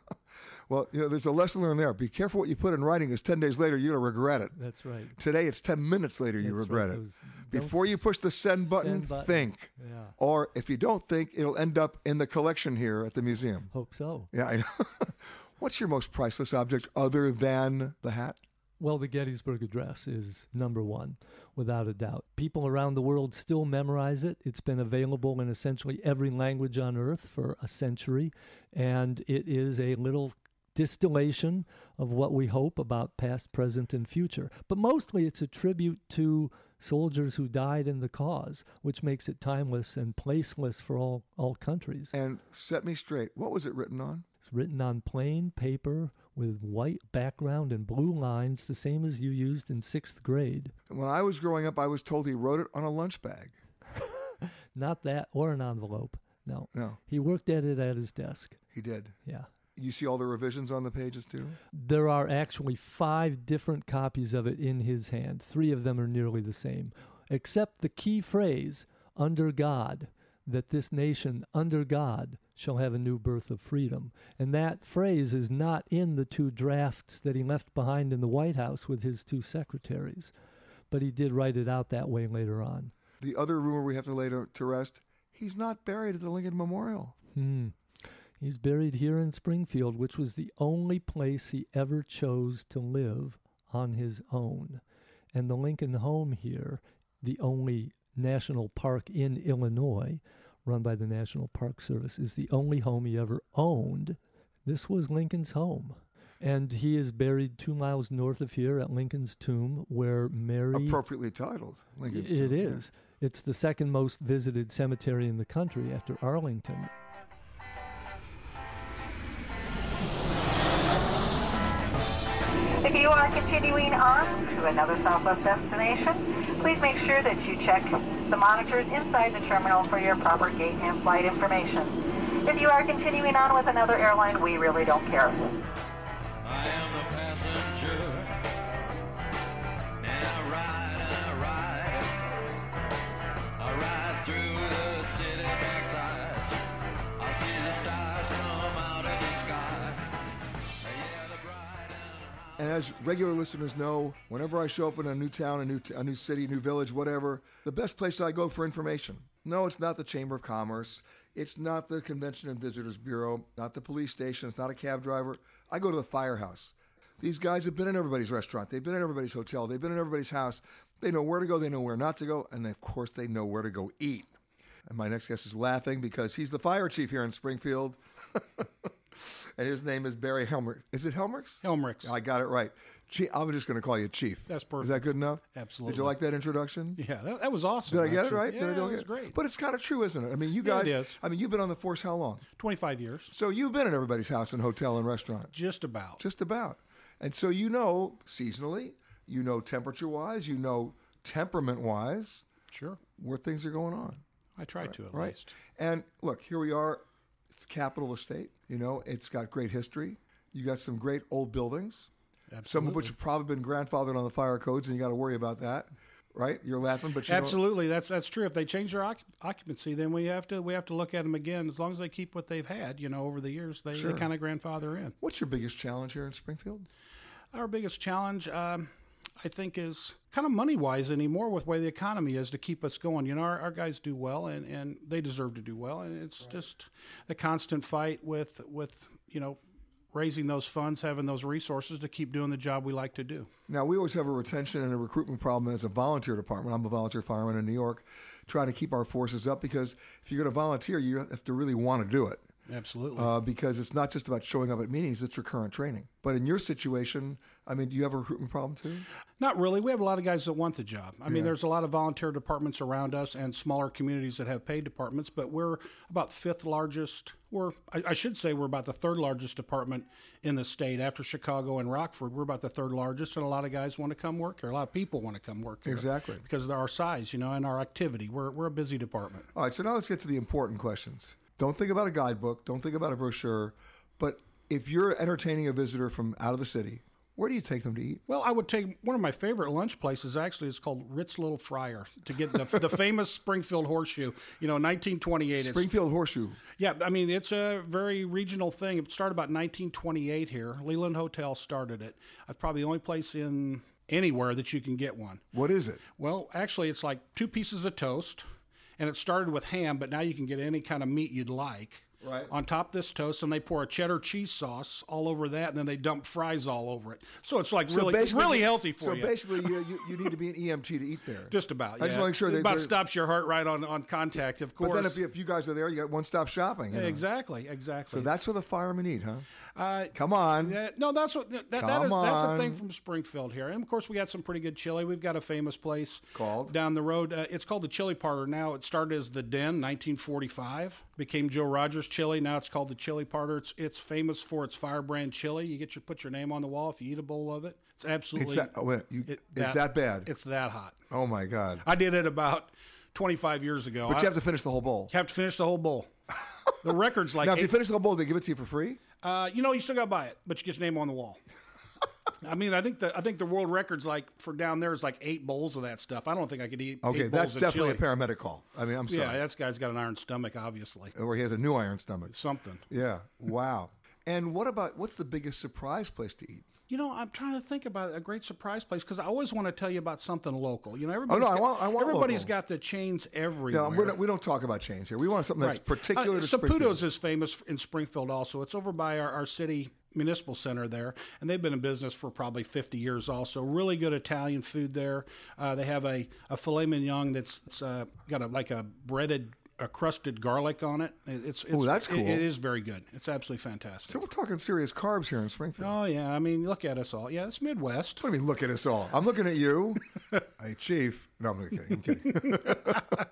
[0.72, 1.92] Well, you know, there's a lesson learned there.
[1.92, 4.52] Be careful what you put in writing, because ten days later you're gonna regret it.
[4.58, 5.04] That's right.
[5.18, 7.02] Today it's ten minutes later you That's regret right, it.
[7.02, 9.24] those- Before you push the send button, send button.
[9.26, 9.70] think.
[9.78, 10.04] Yeah.
[10.16, 13.68] Or if you don't think, it'll end up in the collection here at the museum.
[13.74, 14.28] Hope so.
[14.32, 14.87] Yeah, I know.
[15.58, 18.37] What's your most priceless object other than the hat?
[18.80, 21.16] Well, the Gettysburg Address is number one,
[21.54, 22.24] without a doubt.
[22.35, 24.38] People around the world still memorize it.
[24.44, 28.32] It's been available in essentially every language on earth for a century,
[28.72, 30.32] and it is a little
[30.74, 31.64] distillation
[31.98, 34.50] of what we hope about past, present, and future.
[34.68, 39.40] But mostly it's a tribute to soldiers who died in the cause, which makes it
[39.40, 42.11] timeless and placeless for all, all countries.
[42.12, 43.30] And set me straight.
[43.35, 44.24] What was it written on?
[44.40, 49.30] It's written on plain paper with white background and blue lines, the same as you
[49.30, 50.72] used in sixth grade.
[50.88, 53.50] When I was growing up, I was told he wrote it on a lunch bag.
[54.74, 56.16] Not that or an envelope.
[56.46, 56.68] No.
[56.74, 58.56] No, He worked at it at his desk.
[58.74, 59.11] he did.
[59.24, 59.44] Yeah.
[59.82, 61.46] You see all the revisions on the pages too?
[61.72, 65.42] There are actually five different copies of it in his hand.
[65.42, 66.92] Three of them are nearly the same,
[67.28, 70.08] except the key phrase under God,
[70.46, 74.12] that this nation under God shall have a new birth of freedom.
[74.38, 78.28] And that phrase is not in the two drafts that he left behind in the
[78.28, 80.32] White House with his two secretaries,
[80.90, 82.92] but he did write it out that way later on.
[83.20, 85.02] The other rumor we have to lay to, to rest
[85.42, 87.16] he's not buried at the Lincoln Memorial.
[87.34, 87.68] Hmm.
[88.42, 93.38] He's buried here in Springfield, which was the only place he ever chose to live
[93.72, 94.81] on his own.
[95.33, 96.81] And the Lincoln home here,
[97.22, 100.18] the only national park in Illinois,
[100.64, 104.16] run by the National Park Service, is the only home he ever owned.
[104.66, 105.94] This was Lincoln's home.
[106.40, 110.88] And he is buried two miles north of here at Lincoln's tomb, where Mary.
[110.88, 111.76] Appropriately titled.
[111.96, 112.81] Lincoln's It tomb, yeah.
[113.20, 116.88] It's the second most visited cemetery in the country after Arlington.
[123.02, 126.14] You are continuing on to another Southwest destination,
[126.60, 127.82] please make sure that you check
[128.30, 131.84] the monitors inside the terminal for your proper gate and flight information.
[132.46, 135.34] If you are continuing on with another airline, we really don't care.
[152.62, 155.81] And as regular listeners know, whenever I show up in a new town, a new,
[155.81, 159.18] t- a new city, new village, whatever, the best place I go for information.
[159.44, 161.03] No, it's not the Chamber of Commerce.
[161.35, 164.48] It's not the Convention and Visitors Bureau, not the police station.
[164.48, 165.38] It's not a cab driver.
[165.72, 166.72] I go to the firehouse.
[167.18, 168.70] These guys have been in everybody's restaurant.
[168.70, 169.66] They've been in everybody's hotel.
[169.66, 170.62] They've been in everybody's house.
[171.01, 171.59] They know where to go.
[171.59, 172.46] They know where not to go.
[172.53, 174.27] And of course, they know where to go eat.
[174.88, 177.96] And my next guest is laughing because he's the fire chief here in Springfield.
[179.59, 180.83] and his name is Barry Helmer.
[180.92, 181.61] Is it Helmerks?
[181.62, 182.09] Helmerich.
[182.11, 182.70] I got it right.
[183.09, 184.42] Chief, I'm just going to call you Chief.
[184.48, 184.85] That's perfect.
[184.85, 185.40] Is that good enough?
[185.55, 185.92] Absolutely.
[185.92, 186.96] Did you like that introduction?
[186.98, 187.98] Yeah, that, that was awesome.
[187.98, 188.55] Did I get it right?
[188.55, 189.35] Yeah, Did I it was great.
[189.35, 190.33] But it's kind of true, isn't it?
[190.33, 190.87] I mean, you Yeah, guys.
[190.87, 191.18] it is.
[191.22, 192.38] I mean, you've been on the force how long?
[192.59, 193.29] 25 years.
[193.33, 195.53] So you've been in everybody's house and hotel and restaurant.
[195.53, 196.20] Just about.
[196.20, 196.79] Just about.
[197.20, 198.92] And so you know seasonally,
[199.27, 202.98] you know temperature wise, you know temperament wise Sure.
[203.22, 204.16] where things are going on.
[204.59, 205.29] I tried to at right?
[205.29, 205.55] least.
[205.79, 207.01] And look, here we are.
[207.54, 208.50] It's capital of the state.
[208.68, 210.18] You know, it's got great history.
[210.52, 212.08] You got some great old buildings,
[212.64, 215.14] some of which have probably been grandfathered on the fire codes, and you got to
[215.14, 215.86] worry about that,
[216.34, 216.60] right?
[216.64, 218.44] You're laughing, but you know- Absolutely, that's that's true.
[218.44, 221.22] If they change their occup- occupancy, then we have to we have to look at
[221.24, 221.68] them again.
[221.68, 224.12] As long as they keep what they've had, you know, over the years, they, Sure.
[224.12, 225.12] they kind of grandfather in.
[225.20, 226.82] What's your biggest challenge here in Springfield?
[227.54, 228.88] Our biggest challenge, um,
[229.44, 232.58] I think, is kind of money wise anymore with the way the economy is to
[232.58, 233.26] keep us going.
[233.26, 236.22] You know, our, our guys do well, and, and they deserve to do well, and
[236.22, 236.87] it's just
[237.26, 239.58] the constant fight with with you know
[240.14, 243.46] raising those funds, having those resources to keep doing the job we like to do.
[243.68, 246.74] Now, we always have a retention and a recruitment problem as a volunteer department.
[246.74, 248.04] I'm a volunteer fireman in New York,
[248.46, 251.52] trying to keep our forces up because if you're going to volunteer, you have to
[251.52, 252.40] really want to do it.
[252.72, 253.22] Absolutely.
[253.22, 256.08] Uh, because it's not just about showing up at meetings, it's recurrent training.
[256.22, 258.96] But in your situation, I mean, do you have a recruitment problem too?
[259.40, 259.80] Not really.
[259.80, 261.14] We have a lot of guys that want the job.
[261.20, 264.64] I mean, there's a lot of volunteer departments around us and smaller communities that have
[264.64, 267.32] paid departments, but we're about fifth largest.
[267.50, 270.04] We're, I, I should say, we're about the third largest department
[270.44, 272.32] in the state after Chicago and Rockford.
[272.32, 274.70] We're about the third largest, and a lot of guys want to come work here.
[274.70, 275.92] A lot of people want to come work here.
[275.92, 276.37] Exactly.
[276.40, 278.28] Because of our size, you know, and our activity.
[278.28, 279.44] We're, we're a busy department.
[279.56, 281.35] All right, so now let's get to the important questions.
[281.58, 283.74] Don't think about a guidebook, don't think about a brochure,
[284.18, 287.02] but if you're entertaining a visitor from out of the city,
[287.34, 288.20] where do you take them to eat?
[288.26, 290.36] Well, I would take one of my favorite lunch places.
[290.36, 294.32] Actually, it's called Ritz Little Fryer to get the, the famous Springfield Horseshoe.
[294.60, 295.54] You know, 1928.
[295.54, 296.50] It's Springfield Horseshoe.
[296.76, 298.98] Yeah, I mean it's a very regional thing.
[298.98, 300.76] It started about 1928 here.
[300.82, 302.16] Leland Hotel started it.
[302.48, 305.40] It's probably the only place in anywhere that you can get one.
[305.52, 305.98] What is it?
[306.18, 308.44] Well, actually, it's like two pieces of toast,
[308.98, 311.50] and it started with ham, but now you can get any kind of meat you'd
[311.50, 312.02] like.
[312.24, 312.44] Right.
[312.52, 315.70] On top of this toast, and they pour a cheddar cheese sauce all over that,
[315.70, 317.20] and then they dump fries all over it.
[317.42, 319.22] So it's like really, really healthy for so you.
[319.22, 321.48] So basically, you, you, you need to be an EMT to eat there.
[321.50, 322.00] Just about.
[322.00, 324.02] I just want to make sure it they about stops your heart right on, on
[324.05, 324.62] contact.
[324.62, 324.90] Of course.
[324.90, 326.94] But then if you, if you guys are there, you got one stop shopping.
[326.94, 327.06] you know.
[327.06, 328.21] exactly, exactly.
[328.21, 329.38] So that's what the firemen eat, huh?
[329.75, 330.70] Uh, Come on.
[330.70, 333.88] Yeah, no, that's what that, that Come that's a thing from Springfield here, and of
[333.88, 335.04] course we got some pretty good chili.
[335.04, 336.73] We've got a famous place Called?
[336.73, 337.33] down the road.
[337.33, 338.46] Uh, it's called the Chili Parlor.
[338.46, 341.04] Now it started as the Den, 1945.
[341.16, 342.40] Became Joe Rogers Chili.
[342.40, 343.58] Now it's called the Chili Parlor.
[343.58, 345.66] It's it's famous for its firebrand chili.
[345.66, 347.64] You get your put your name on the wall if you eat a bowl of
[347.64, 347.77] it.
[347.94, 350.25] It's absolutely It's that, oh, wait, you, it- it's that bad.
[350.27, 350.94] It's that hot.
[351.10, 351.81] oh my God.
[351.87, 352.70] I did it about
[353.14, 354.08] 25 years ago.
[354.08, 355.08] But I- you have to finish the whole bowl.
[355.12, 356.06] you have to finish the whole bowl.
[356.85, 358.56] The record's like now, if you finish the whole bowl, they give it to you
[358.56, 358.98] for free.
[359.22, 361.06] uh, you know, you still got to buy it, but you get your name on
[361.06, 361.38] the wall.
[362.48, 365.02] I mean, I think the I think the world record's like for down there is
[365.02, 366.26] like eight bowls of that stuff.
[366.26, 366.98] I don't think I could eat.
[367.04, 368.10] Okay, eight that's definitely chili.
[368.12, 368.64] a paramedic call.
[368.76, 369.22] I mean, I'm sorry.
[369.22, 371.12] Yeah, that guy's got an iron stomach, obviously.
[371.20, 372.35] or he has a new iron stomach.
[372.35, 372.78] Something.
[372.90, 373.18] Yeah.
[373.38, 373.90] Wow.
[374.26, 376.64] and what about what's the biggest surprise place to eat?
[376.92, 379.66] You know, I'm trying to think about a great surprise place because I always want
[379.66, 380.94] to tell you about something local.
[380.94, 383.90] You know, Oh everybody's no, I got, want, I want everybody's got the chains everywhere.
[384.04, 385.16] Not, we don't talk about chains here.
[385.16, 385.86] We want something that's Right.
[385.86, 386.46] particular Uh, to.
[386.58, 388.60] Saputo's is famous in Springfield also.
[388.60, 392.30] It's over by our, our city municipal center there, and they've been in business for
[392.30, 393.62] probably 50 years also.
[393.62, 395.24] Really good Italian food there.
[395.58, 399.88] Uh, they have a, a filet mignon that's uh, got a, like a breaded, a
[399.88, 401.12] crusted garlic on it.
[401.26, 402.20] It- It's, it's Ooh, that's it- cool.
[402.20, 403.04] it is very good.
[403.12, 404.10] It's absolutely fantastic.
[404.12, 405.88] So we're talking serious carbs here in Springfield.
[405.90, 407.30] Oh yeah, I mean, look at us all.
[407.30, 408.22] Yeah, it's Midwest.
[408.22, 409.10] What do you mean, look at us all?
[409.12, 409.94] I'm looking at you.
[410.30, 411.28] hey, Chief.
[411.40, 411.87] No, I'm kidding.
[411.90, 412.58] I'm kidding.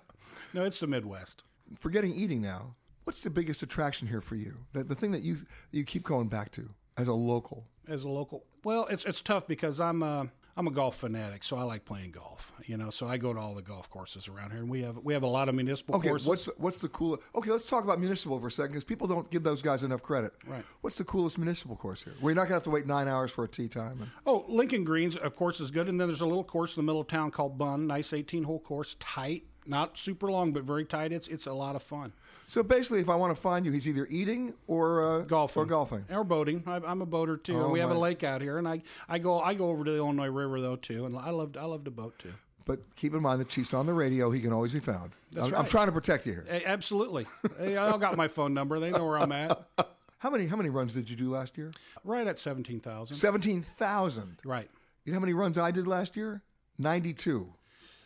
[0.53, 1.43] No, it's the Midwest.
[1.77, 2.75] Forgetting eating now,
[3.05, 4.57] what's the biggest attraction here for you?
[4.73, 5.37] The, the thing that you
[5.71, 7.65] you keep going back to as a local?
[7.87, 8.43] as a local.
[8.65, 10.27] Well, it's it's tough because I'm a
[10.61, 12.53] I'm a golf fanatic, so I like playing golf.
[12.67, 14.95] You know, so I go to all the golf courses around here, and we have
[14.99, 16.27] we have a lot of municipal Okay, courses.
[16.27, 17.23] what's the, what's the coolest?
[17.33, 20.03] Okay, let's talk about municipal for a second because people don't give those guys enough
[20.03, 20.33] credit.
[20.45, 20.63] Right.
[20.81, 22.13] What's the coolest municipal course here?
[22.21, 24.01] We're not gonna have to wait nine hours for a tee time.
[24.01, 25.89] And, Oh, Lincoln Greens, of course, is good.
[25.89, 27.87] And then there's a little course in the middle of town called Bunn.
[27.87, 31.11] Nice 18 hole course, tight, not super long, but very tight.
[31.11, 32.13] It's it's a lot of fun.
[32.51, 35.65] So basically, if I want to find you, he's either eating or uh, Golfing or
[35.65, 36.05] golfing.
[36.09, 36.63] or boating.
[36.67, 38.57] I, I'm a boater too, Oh, and we have a lake out here.
[38.57, 41.29] And I, I go I go over to the Illinois River though too, and I
[41.29, 42.33] love I love to boat too.
[42.65, 44.31] But keep in mind, the chief's on the radio.
[44.31, 45.11] He can always be found.
[45.31, 46.45] That's I'm, I'm trying to protect you here.
[46.49, 47.25] A- absolutely,
[47.57, 48.81] they all got my phone number.
[48.81, 49.57] They know where I'm at.
[50.19, 51.71] How many how many runs did you do last year?
[52.03, 53.15] Right at seventeen thousand.
[53.15, 54.39] Seventeen thousand.
[54.43, 54.69] Right.
[55.05, 56.43] You know how many runs I did last year?
[56.77, 57.53] Ninety-two.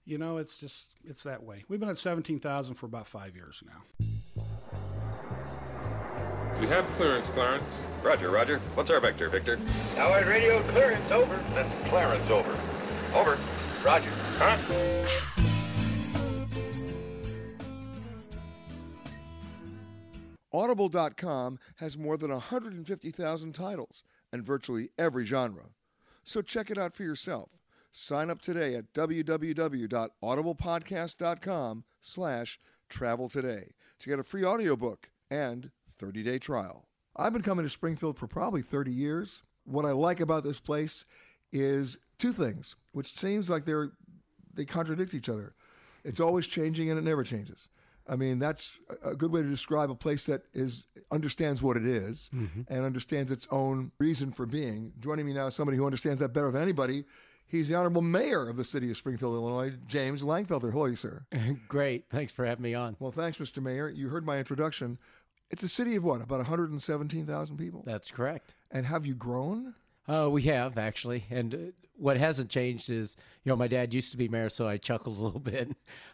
[0.06, 1.66] You know, it's just it's that way.
[1.68, 4.06] We've been at seventeen thousand for about five years now.
[6.60, 7.64] We have clearance, Clarence.
[8.02, 8.60] Roger, Roger.
[8.76, 9.58] What's our vector, Victor?
[9.96, 11.44] Howard radio clearance over.
[11.54, 12.60] That's Clarence over.
[13.14, 13.40] Over.
[13.84, 14.12] Roger.
[14.38, 14.58] Huh?
[20.54, 25.66] Audible.com has more than 150,000 titles and virtually every genre.
[26.24, 27.60] So check it out for yourself.
[27.92, 36.40] Sign up today at www.audiblepodcast.com slash travel today to get a free audiobook and 30-day
[36.40, 36.86] trial.
[37.16, 39.42] I've been coming to Springfield for probably 30 years.
[39.66, 41.06] What I like about this place
[41.52, 43.92] is two things, which seems like they're
[44.54, 45.54] they contradict each other.
[46.04, 47.68] It's always changing and it never changes.
[48.08, 51.78] I mean, that's a a good way to describe a place that is understands what
[51.78, 52.62] it is mm-hmm.
[52.68, 54.94] and understands its own reason for being.
[55.00, 57.06] Joining me now is somebody who understands that better than anybody.
[57.48, 60.72] He's the honorable mayor of the city of Springfield, Illinois, James Langfelder.
[60.72, 61.26] Hello, sir.
[61.68, 62.06] Great.
[62.10, 62.96] Thanks for having me on.
[63.00, 63.62] Well, thanks, Mr.
[63.62, 63.88] Mayor.
[63.88, 64.98] You heard my introduction.
[65.50, 66.22] It's a city of what?
[66.22, 67.84] About 117,000 people?
[67.86, 68.56] That's correct.
[68.72, 69.76] And have you grown?
[70.08, 71.58] Uh, we have actually, and uh,
[71.98, 75.18] what hasn't changed is, you know, my dad used to be mayor, so I chuckled
[75.18, 75.72] a little bit.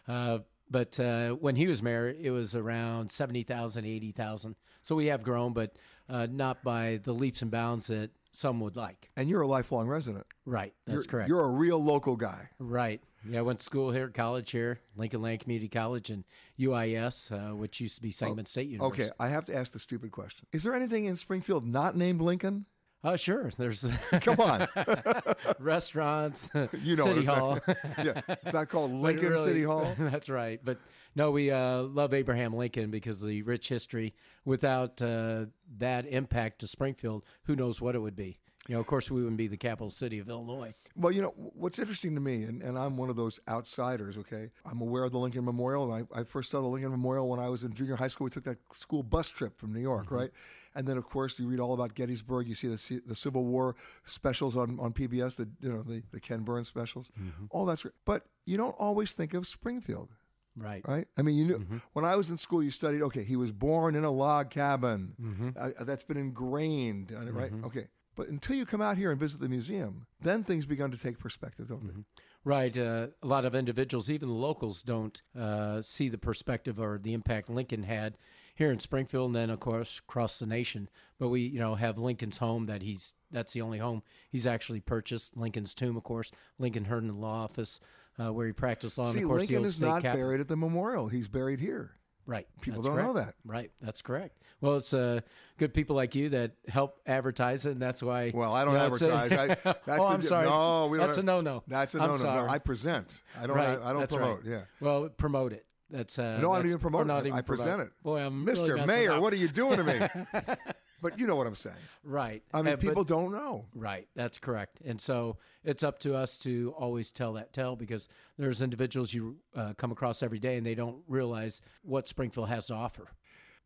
[0.08, 0.38] Uh,
[0.70, 4.56] but uh, when he was mayor, it was around 70,000, 80,000.
[4.80, 5.76] So we have grown, but
[6.08, 9.10] uh, not by the leaps and bounds that some would like.
[9.16, 10.26] And you're a lifelong resident.
[10.46, 10.72] Right.
[10.86, 11.28] That's you're, correct.
[11.28, 12.48] You're a real local guy.
[12.58, 13.02] Right.
[13.28, 16.24] Yeah, I went to school here, college here, Lincoln Land Community College, and
[16.58, 19.04] UIS, uh, which used to be Sangamon State University.
[19.04, 20.46] Okay, I have to ask the stupid question.
[20.52, 22.66] Is there anything in Springfield not named Lincoln?
[23.04, 23.50] Oh, sure.
[23.58, 23.84] There's
[24.20, 24.68] Come on.
[25.58, 26.50] restaurants,
[26.82, 27.58] You know City Hall.
[27.98, 29.92] Yeah, it's not called Lincoln really- City Hall?
[29.98, 30.60] That's right.
[30.62, 30.78] But
[31.14, 34.14] no, we uh, love Abraham Lincoln because of the rich history.
[34.44, 35.46] Without uh,
[35.78, 38.38] that impact to Springfield, who knows what it would be?
[38.68, 40.72] You know, of course, we wouldn't be the capital city of Illinois.
[40.94, 44.50] Well, you know, what's interesting to me, and, and I'm one of those outsiders, okay?
[44.64, 47.40] I'm aware of the Lincoln Memorial, and I, I first saw the Lincoln Memorial when
[47.40, 48.26] I was in junior high school.
[48.26, 50.14] We took that school bus trip from New York, Mm-hmm.
[50.14, 50.30] right?
[50.74, 52.46] And then, of course, you read all about Gettysburg.
[52.48, 56.20] You see the the Civil War specials on, on PBS, the you know the, the
[56.20, 57.10] Ken Burns specials.
[57.20, 57.44] Mm-hmm.
[57.50, 57.92] All that's great.
[58.06, 60.08] But you don't always think of Springfield,
[60.56, 60.82] Right.
[60.88, 61.06] right?
[61.18, 61.76] I mean, you knew Mm-hmm.
[61.92, 63.02] when I was in school, you studied.
[63.02, 65.14] Okay, he was born in a log cabin.
[65.20, 65.48] Mm-hmm.
[65.58, 67.52] Uh, that's been ingrained, it, right?
[67.64, 67.88] Okay.
[68.14, 71.18] But until you come out here and visit the museum, then things begun to take
[71.18, 72.00] perspective, don't Mm-hmm.
[72.00, 72.04] they?
[72.44, 72.76] Right.
[72.76, 77.14] Uh, a lot of individuals, even the locals, don't uh, see the perspective or the
[77.14, 78.18] impact Lincoln had
[78.56, 80.88] here in Springfield, and then of course across the nation.
[81.20, 84.80] But we, you know, have Lincoln's home that he's that's the only home he's actually
[84.80, 85.36] purchased.
[85.36, 87.78] Lincoln's tomb, of course, Lincoln Herndon Law Office,
[88.18, 89.04] uh, where he practiced law.
[89.04, 90.26] and See, of course, Lincoln is not capitol.
[90.26, 91.06] buried at the memorial.
[91.08, 91.92] He's buried here.
[92.26, 92.46] Right.
[92.60, 93.34] People That's don't know that.
[93.44, 93.70] Right.
[93.80, 94.38] That's correct.
[94.60, 95.20] Well, it's uh,
[95.58, 98.30] good people like you that help advertise it, and that's why.
[98.32, 99.32] Well, I don't you know, advertise.
[99.32, 99.46] I,
[99.86, 100.46] that's oh, I'm sorry.
[100.46, 101.64] No, we don't that's a no-no.
[101.66, 102.46] That's a I'm no-no.
[102.46, 102.48] No.
[102.48, 103.20] I present.
[103.40, 103.56] I don't.
[103.56, 104.44] Right, I, I don't that's promote.
[104.44, 104.52] right.
[104.52, 104.60] Yeah.
[104.80, 105.66] Well, promote it.
[105.90, 107.28] That's uh, No, I don't even promote not it.
[107.28, 107.86] even I present promote.
[107.88, 108.02] it.
[108.02, 108.74] Boy, I'm Mr.
[108.74, 110.00] really Mayor, what are you doing to me?
[111.02, 111.76] But you know what I'm saying.
[112.04, 112.42] Right.
[112.54, 113.66] I mean, Uh, but- people don't know.
[113.74, 114.80] Right, that's correct.
[114.84, 119.36] And so it's up to us to always tell that tale because there's individuals you
[119.54, 123.08] uh, come across every day and they don't realize what Springfield has to offer.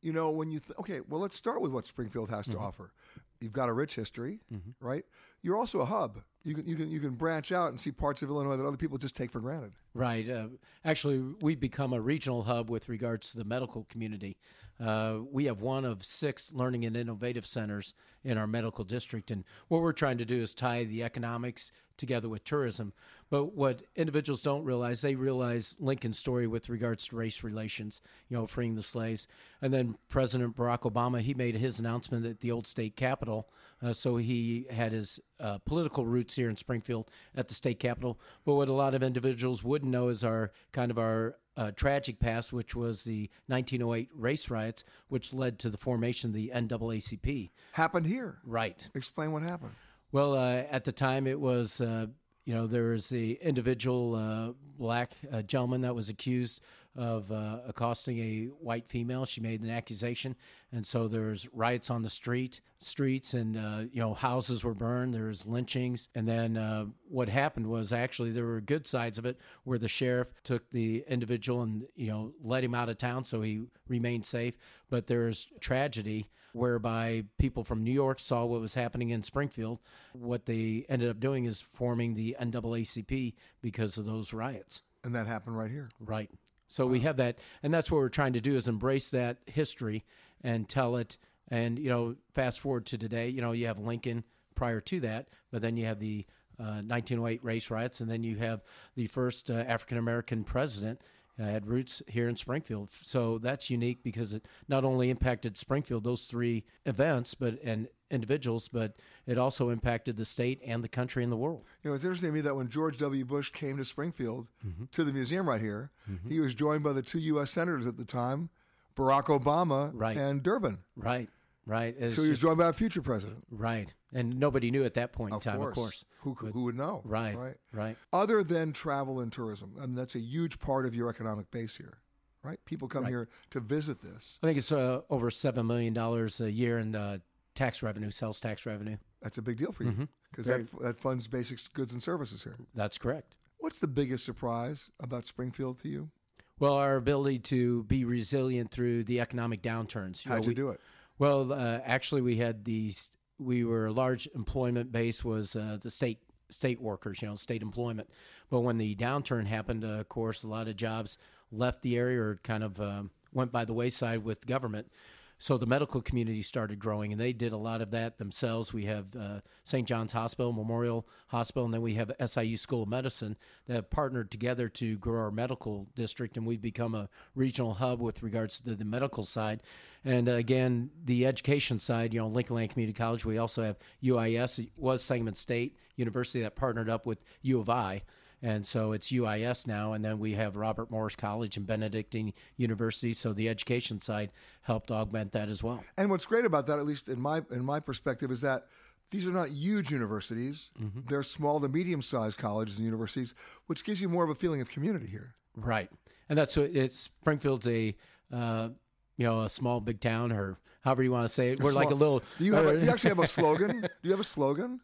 [0.02, 2.60] You know, when you th- okay, well, let's start with what Springfield has to Mhm.
[2.60, 2.92] offer.
[3.40, 4.74] You've got a rich history, Mhm.
[4.80, 5.04] right?
[5.42, 6.22] You're also a hub.
[6.42, 8.76] You can you can you can branch out and see parts of Illinois that other
[8.76, 9.72] people just take for granted.
[9.94, 10.28] Right.
[10.28, 10.48] Uh,
[10.84, 14.36] actually, we've become a regional hub with regards to the medical community.
[14.78, 19.30] Uh, we have one of six learning and innovative centers in our medical district.
[19.30, 22.92] And what we're trying to do is tie the economics together with tourism.
[23.28, 28.36] But what individuals don't realize, they realize Lincoln's story with regards to race relations, you
[28.36, 29.26] know, freeing the slaves.
[29.60, 33.48] And then President Barack Obama, he made his announcement at the old state capitol.
[33.82, 38.20] Uh, so he had his uh, political roots here in Springfield at the state capitol.
[38.44, 42.20] But what a lot of individuals wouldn't know is our kind of our uh, tragic
[42.20, 47.50] past, which was the 1908 race riots, which led to the formation of the NAACP.
[47.72, 48.38] Happened here.
[48.44, 48.78] Right.
[48.94, 49.72] Explain what happened.
[50.12, 52.06] Well, uh, at the time, it was, uh,
[52.46, 56.62] you know, there was the individual uh, black uh, gentleman that was accused
[56.94, 59.26] of uh, accosting a white female.
[59.26, 60.36] She made an accusation,
[60.70, 65.12] and so there's riots on the street, streets, and uh, you know, houses were burned.
[65.12, 69.26] There was lynchings, and then uh, what happened was actually there were good sides of
[69.26, 73.24] it, where the sheriff took the individual and you know let him out of town
[73.24, 74.54] so he remained safe.
[74.88, 79.78] But there's tragedy whereby people from New York saw what was happening in Springfield.
[80.14, 84.82] What they ended up doing is forming the NAACP because of those riots.
[85.04, 85.90] And that happened right here.
[86.00, 86.30] Right.
[86.66, 90.04] So we have that, and that's what we're trying to do is embrace that history
[90.42, 91.18] and tell it.
[91.48, 95.28] And you know, fast forward to today, you know, you have Lincoln prior to that,
[95.52, 96.24] but then you have the
[96.58, 98.62] uh, 1908 race riots, and then you have
[98.96, 101.02] the first uh, African American president
[101.40, 102.90] uh, had roots here in Springfield.
[103.04, 108.68] So that's unique because it not only impacted Springfield, those three events, but and individuals,
[108.68, 108.94] but
[109.26, 111.64] it also impacted the state and the country and the world.
[111.82, 113.24] You know, it's interesting to me that when George W.
[113.24, 114.84] Bush came to Springfield Mm-hmm.
[114.92, 115.90] to the museum right here,
[116.28, 117.50] he was joined by the two U.S.
[117.50, 118.48] senators at the time,
[118.96, 120.16] Barack Obama Right.
[120.16, 120.78] and Durbin.
[120.96, 121.28] Right.
[121.66, 121.96] Right.
[121.98, 123.44] It's so he was just- joined by a future president.
[123.50, 123.92] Right.
[124.14, 125.68] And nobody knew at that point in Of time, course.
[125.70, 126.04] of course.
[126.20, 127.02] Who, could- who would know?
[127.04, 127.36] Right.
[127.36, 127.56] Right.
[127.72, 127.96] Right.
[128.12, 131.76] Other than travel and tourism, I mean, that's a huge part of your economic base
[131.76, 131.98] here,
[132.44, 132.64] right?
[132.66, 133.10] People come Right.
[133.10, 134.38] here to visit this.
[134.42, 137.18] I think it's uh, over $7 million a year in uh,
[137.56, 138.96] tax revenue, sales tax revenue.
[139.20, 142.44] That's a big deal for you because Very- that, that funds basic goods and services
[142.44, 142.56] here.
[142.74, 143.34] That's correct.
[143.58, 146.10] What's the biggest surprise about Springfield to you?
[146.60, 150.24] Well, our ability to be resilient through the economic downturns.
[150.24, 150.80] How'd you we- do it?
[151.18, 153.10] Well, uh, actually, we had these.
[153.38, 157.62] We were a large employment base was uh, the state state workers, you know, state
[157.62, 158.08] employment.
[158.50, 161.18] But when the downturn happened, uh, of course, a lot of jobs
[161.52, 164.90] left the area or kind of um went by the wayside with government.
[165.38, 168.72] So the medical community started growing, and they did a lot of that themselves.
[168.72, 169.86] We have uh, St.
[169.86, 174.30] John's Hospital, Memorial Hospital, and then we have SIU School of Medicine that have partnered
[174.30, 178.74] together to grow our medical district, and we've become a regional hub with regards to
[178.74, 179.62] the medical side.
[180.06, 183.26] And uh, again, the education side, you know, Lincoln Land Community College.
[183.26, 184.58] We also have UIS.
[184.60, 188.02] It was Sangamon State University that partnered up with U of I.
[188.42, 193.12] And so it's UIS now, and then we have Robert Morris College and Benedictine University.
[193.12, 194.30] So the education side
[194.62, 195.82] helped augment that as well.
[195.96, 198.66] And what's great about that, at least in my in my perspective, is that
[199.10, 200.72] these are not huge universities.
[200.80, 201.00] Mm-hmm.
[201.08, 203.34] They're small to medium sized colleges and universities,
[203.66, 205.34] which gives you more of a feeling of community here.
[205.56, 205.90] Right,
[206.28, 206.98] and that's what it's.
[206.98, 207.96] Springfield's a
[208.32, 208.68] uh,
[209.16, 211.60] you know a small big town, or however you want to say it.
[211.60, 212.22] We're like a little.
[212.38, 213.80] Do you, have a, do you actually have a slogan?
[213.80, 214.80] Do you have a slogan?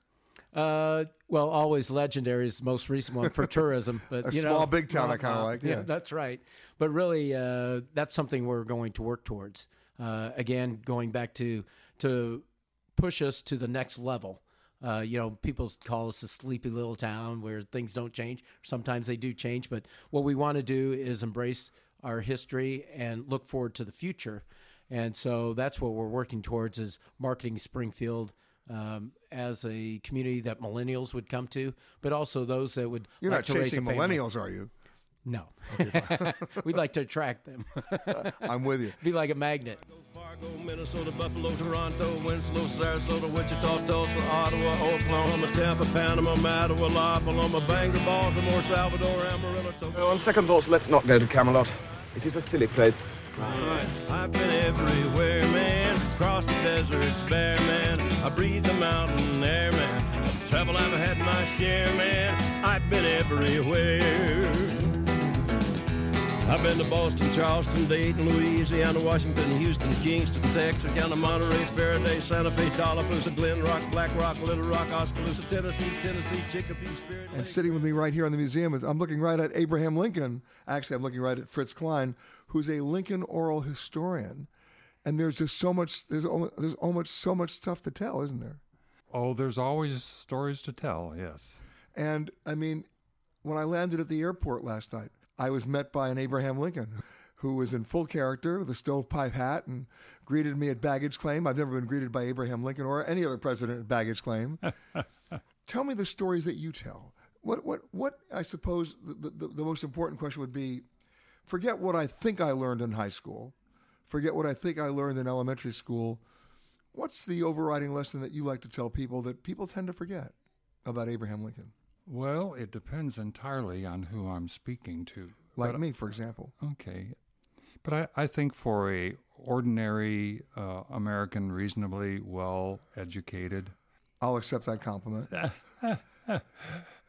[0.54, 4.50] Uh, well, always legendary is the most recent one for tourism, but A you know,
[4.50, 5.82] small, big town I uh, kinda uh, like, yeah.
[5.82, 6.40] that's right.
[6.78, 9.66] But really, uh, that's something we're going to work towards.
[9.98, 11.64] Uh, again, going back to
[12.00, 12.42] to
[12.96, 14.42] push us to the next level.
[14.84, 18.42] Uh, you know, people call us a sleepy little town where things don't change.
[18.64, 21.70] Sometimes they do change, but what we want to do is embrace
[22.02, 24.42] our history and look forward to the future.
[24.90, 28.32] And so that's what we're working towards is marketing Springfield
[28.70, 33.32] um, as a community that millennials would come to, but also those that would You're
[33.32, 34.70] like not to raise a chasing millennials, are you?
[35.24, 35.44] No,
[36.64, 37.64] we'd like to attract them.
[38.40, 38.92] I'm with you.
[39.04, 39.78] Be like a magnet.
[40.64, 48.00] Minnesota, Buffalo, Toronto, Winslow, Sarasota, Wichita, Tulsa, Ottawa, Oklahoma, Tampa, Panama, Mattawa, La Paloma, Bangor,
[48.04, 50.06] Baltimore, Salvador, Amarillo, Tokyo.
[50.08, 51.68] On second thoughts, let's not go to Camelot.
[52.16, 52.96] It is a silly place.
[53.38, 53.86] Right.
[54.10, 55.81] I've been everywhere, man.
[56.22, 58.00] Across the deserts, bare, man.
[58.22, 60.28] I breathe the mountain air, man.
[60.46, 62.40] Travel, I've had my share, man.
[62.64, 64.52] I've been everywhere.
[66.48, 72.68] I've been to Boston, Charleston, Dayton, Louisiana, Washington, Houston, Kingston, Texarkana, Monterey, Ferriday, Santa Fe,
[72.76, 77.82] Tallapoosa, Glen Rock, Black Rock, Little Rock, Oskaloosa, Tennessee, Tennessee, Chicopee, Spirit And sitting with
[77.82, 80.42] me right here in the museum, I'm looking right at Abraham Lincoln.
[80.68, 82.14] Actually, I'm looking right at Fritz Klein,
[82.46, 84.46] who's a Lincoln oral historian.
[85.04, 86.06] And there's just so much.
[86.08, 88.60] There's almost, there's almost so much stuff to tell, isn't there?
[89.12, 91.14] Oh, there's always stories to tell.
[91.16, 91.58] Yes.
[91.94, 92.84] And I mean,
[93.42, 97.02] when I landed at the airport last night, I was met by an Abraham Lincoln
[97.42, 99.86] who was in full character with a stovepipe hat and
[100.24, 101.44] greeted me at baggage claim.
[101.44, 104.60] I've never been greeted by Abraham Lincoln or any other president at baggage claim.
[105.66, 107.12] tell me the stories that you tell.
[107.40, 110.82] What, what, what I suppose the, the, the most important question would be
[111.44, 113.52] forget what I think I learned in high school,
[114.12, 116.20] forget what I think I learned in elementary school.
[116.92, 120.34] What's the overriding lesson that you like to tell people that people tend to forget
[120.84, 121.72] about Abraham Lincoln?
[122.06, 125.30] Well, it depends entirely on who I'm speaking to.
[125.56, 126.52] Like But- me, for example.
[126.72, 127.06] Okay.
[127.82, 133.70] But I, I think for a ordinary uh, American, reasonably well educated,
[134.20, 135.28] I'll accept that compliment.
[135.82, 136.38] uh,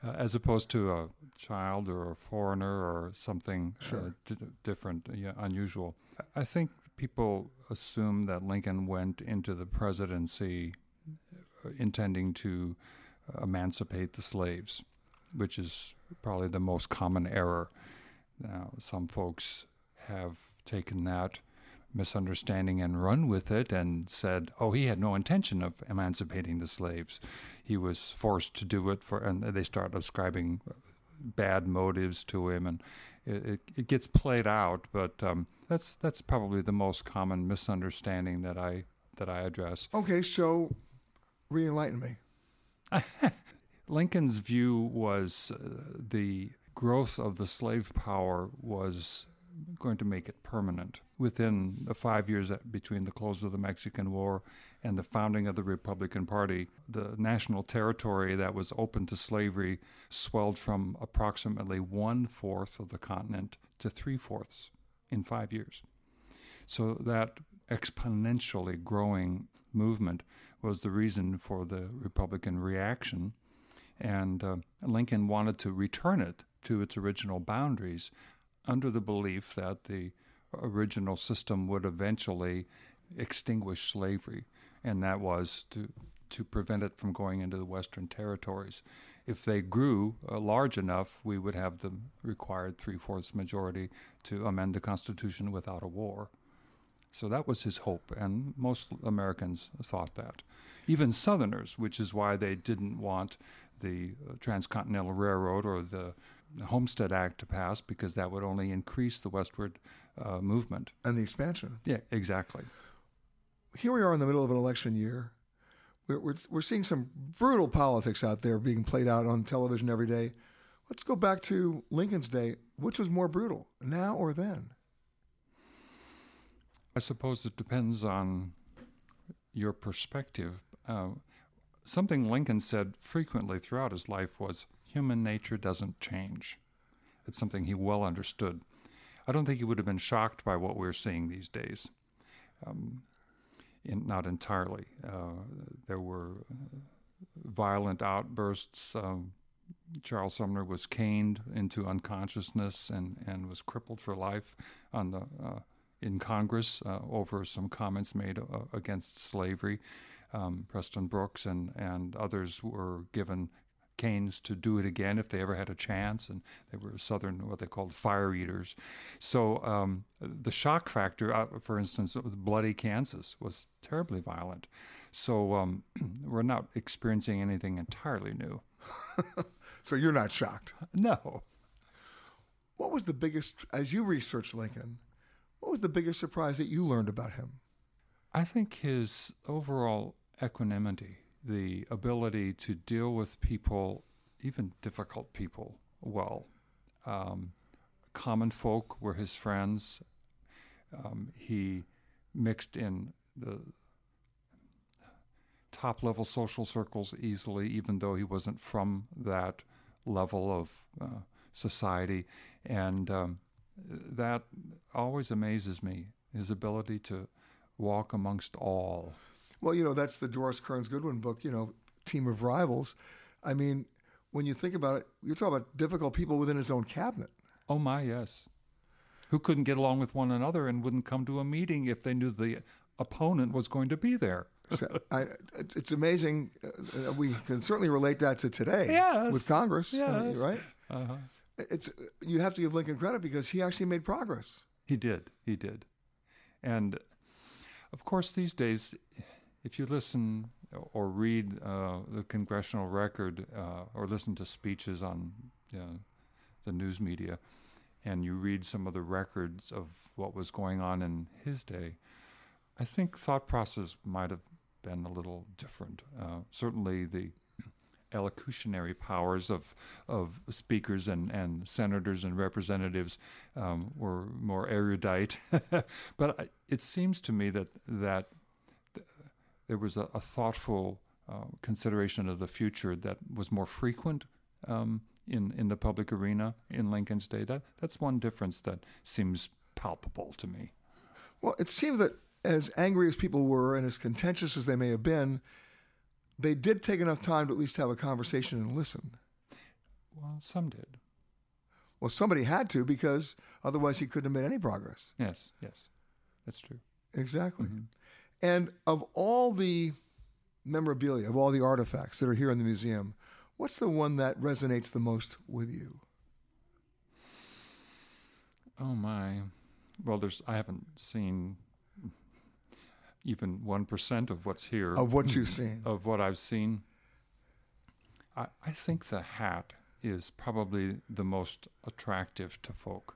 [0.04, 5.96] as opposed to a child or a foreigner or something uh, d- different, yeah, unusual.
[6.36, 6.72] I think
[7.04, 10.74] people assume that Lincoln went into the presidency
[11.66, 12.78] uh, intending to
[13.42, 14.82] emancipate the slaves,
[15.36, 17.70] which is probably the most common error.
[18.40, 19.66] Now, some folks
[20.08, 21.40] have taken that
[21.94, 26.68] misunderstanding and run with it and said, "Oh, he had no intention of emancipating the
[26.68, 27.20] slaves.
[27.62, 30.62] He was forced to do it for," and they start ascribing
[31.20, 32.82] bad motives to him, and
[33.26, 34.88] it, it gets played out.
[34.94, 38.84] But um, that's that's probably the most common misunderstanding that I
[39.18, 39.88] that I address.
[39.92, 40.70] Okay, so
[41.50, 42.18] re-enlighten me.
[43.88, 45.58] Lincoln's view was uh,
[45.98, 49.26] the growth of the slave power was
[49.80, 51.00] going to make it permanent.
[51.18, 54.44] Within the five years that- between the close of the Mexican War
[54.84, 59.80] and the founding of the Republican Party, the national territory that was open to slavery
[60.10, 64.70] swelled from approximately one fourth of the continent to three fourths
[65.14, 65.82] in five years.
[66.66, 67.38] So that
[67.70, 70.24] exponentially growing movement
[70.62, 73.34] was the reason for the Republican reaction.
[74.00, 78.12] And uh, Lincoln wanted to return it to its original boundaries
[78.66, 80.12] under the belief that the
[80.54, 82.66] original system would eventually
[83.18, 84.46] extinguish slavery,
[84.84, 85.92] and that was to
[86.30, 88.82] to prevent it from going into the Western territories.
[89.26, 91.92] If they grew uh, large enough, we would have the
[92.24, 93.90] required three fourths majority
[94.24, 96.30] to amend the Constitution without a war.
[97.12, 100.42] So that was his hope, and most Americans thought that.
[100.88, 103.38] Even Southerners, which is why they didn't want
[103.82, 106.16] the uh, Transcontinental Railroad or the
[106.66, 109.78] Homestead Act to pass, because that would only increase the westward
[110.20, 110.92] uh, movement.
[111.06, 111.80] And the expansion.
[111.86, 112.64] Yeah, exactly.
[113.78, 115.33] Here we are in the middle of an election year.
[116.08, 120.08] We're, we're, we're seeing some brutal politics out there being played out on television every
[120.08, 120.34] day.
[120.90, 122.56] Let's go back to Lincoln's day.
[122.78, 124.72] Which was more brutal, now or then?
[126.96, 128.54] I suppose it depends on
[129.54, 130.62] your perspective.
[130.88, 131.10] Uh,
[131.86, 136.60] something Lincoln said frequently throughout his life was human nature doesn't change.
[137.28, 138.62] It's something he well understood.
[139.28, 141.88] I don't think he would have been shocked by what we're seeing these days.
[142.66, 143.04] Um,
[143.86, 144.86] in, not entirely.
[145.06, 145.44] Uh,
[145.88, 146.46] there were
[147.44, 148.96] violent outbursts.
[148.96, 149.34] Um,
[150.02, 154.56] Charles Sumner was caned into unconsciousness and, and was crippled for life
[154.92, 155.60] on the uh,
[156.02, 159.80] in Congress uh, over some comments made uh, against slavery.
[160.34, 163.50] Um, Preston Brooks and, and others were given
[163.98, 166.42] canes to do it again if they ever had a chance, and
[166.72, 168.76] they were Southern, what they called fire eaters.
[169.20, 174.68] So um, the shock factor, uh, for instance, bloody Kansas was terribly violent.
[175.12, 175.84] So um,
[176.26, 178.62] we're not experiencing anything entirely new.
[179.84, 180.74] So you're not shocked?
[180.94, 181.44] No.
[182.78, 184.98] What was the biggest, as you researched Lincoln,
[185.60, 187.60] what was the biggest surprise that you learned about him?
[188.34, 194.04] I think his overall equanimity, the ability to deal with people,
[194.42, 196.48] even difficult people, well.
[197.06, 197.52] Um,
[198.14, 200.02] common folk were his friends.
[200.94, 201.84] Um, he
[202.34, 203.60] mixed in the
[205.72, 209.64] top level social circles easily, even though he wasn't from that
[210.06, 211.22] level of uh,
[211.52, 212.26] society.
[212.66, 213.40] And um,
[213.78, 214.44] that
[214.94, 217.28] always amazes me his ability to
[217.78, 219.14] walk amongst all.
[219.64, 221.74] Well, you know, that's the Doris Kearns Goodwin book, you know,
[222.06, 222.96] Team of Rivals.
[223.44, 223.86] I mean,
[224.32, 227.30] when you think about it, you're talking about difficult people within his own cabinet.
[227.70, 228.50] Oh, my, yes.
[229.30, 232.14] who couldn't get along with one another and wouldn't come to a meeting if they
[232.14, 232.58] knew the
[233.00, 234.48] opponent was going to be there.
[234.72, 235.28] So, I,
[235.76, 236.52] it's amazing.
[237.08, 239.34] Uh, we can certainly relate that to today Yes.
[239.34, 240.38] with Congress, Yes.
[240.38, 240.60] right?
[240.90, 241.16] Uh-huh.
[241.58, 241.90] It's
[242.22, 244.60] you have to give Lincoln credit because he actually made progress.
[244.86, 245.30] He did.
[245.46, 245.86] He did.
[246.64, 246.98] And
[247.92, 248.96] of course, these days,
[249.64, 250.50] if you listen
[250.94, 255.32] or read uh, the congressional record uh, or listen to speeches on
[255.72, 256.00] you know,
[256.66, 257.40] the news media,
[258.06, 261.96] and you read some of the records of what was going on in his day,
[262.80, 264.42] I think thought process might have
[264.84, 266.02] been a little different.
[266.20, 267.32] Uh, certainly, the
[268.14, 269.76] elocutionary powers of
[270.08, 273.18] of speakers and, and senators and representatives
[273.56, 275.38] um, were more erudite.
[276.18, 278.33] but it seems to me that that th-
[279.74, 284.26] there was a, a thoughtful uh, consideration of the future that was more frequent
[284.68, 287.44] um, in in the public arena in Lincoln's day.
[287.44, 290.74] That that's one difference that seems palpable to me.
[291.42, 292.12] Well, it seems that
[292.46, 295.42] as angry as people were and as contentious as they may have been,
[296.38, 299.16] they did take enough time to at least have a conversation and listen.
[300.16, 301.00] Well, some did.
[302.00, 305.14] Well, somebody had to because otherwise he couldn't have made any progress.
[305.18, 305.90] Yes, yes,
[306.46, 306.80] that's true.
[307.16, 307.66] Exactly.
[307.66, 307.86] Mm-hmm.
[308.44, 309.94] And of all the
[310.66, 313.16] memorabilia, of all the artifacts that are here in the museum,
[313.56, 316.02] what's the one that resonates the most with you?
[318.78, 319.44] Oh my.
[320.04, 321.56] Well, there's I haven't seen
[323.24, 324.94] even 1% of what's here.
[324.94, 325.82] Of what you've seen.
[325.86, 326.82] Of what I've seen.
[328.36, 329.72] I, I think the hat
[330.02, 333.16] is probably the most attractive to folk.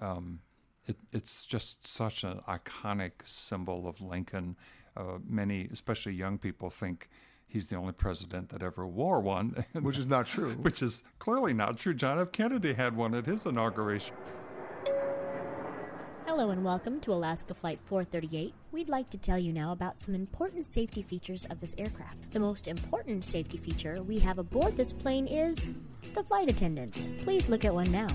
[0.00, 0.40] Um,
[0.86, 4.56] it, it's just such an iconic symbol of Lincoln.
[4.96, 7.08] Uh, many, especially young people, think
[7.46, 9.64] he's the only president that ever wore one.
[9.72, 10.52] Which is not true.
[10.54, 11.94] Which is clearly not true.
[11.94, 12.32] John F.
[12.32, 14.14] Kennedy had one at his inauguration.
[16.26, 18.54] Hello and welcome to Alaska Flight 438.
[18.72, 22.32] We'd like to tell you now about some important safety features of this aircraft.
[22.32, 25.74] The most important safety feature we have aboard this plane is
[26.14, 27.08] the flight attendants.
[27.22, 28.08] Please look at one now.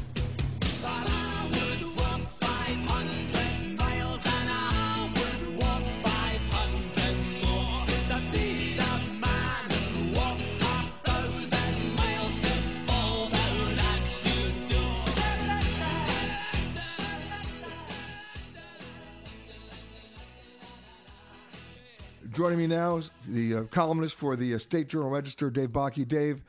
[22.39, 26.07] Joining me now is the uh, columnist for the uh, State Journal Register, Dave Bakke.
[26.07, 26.41] Dave,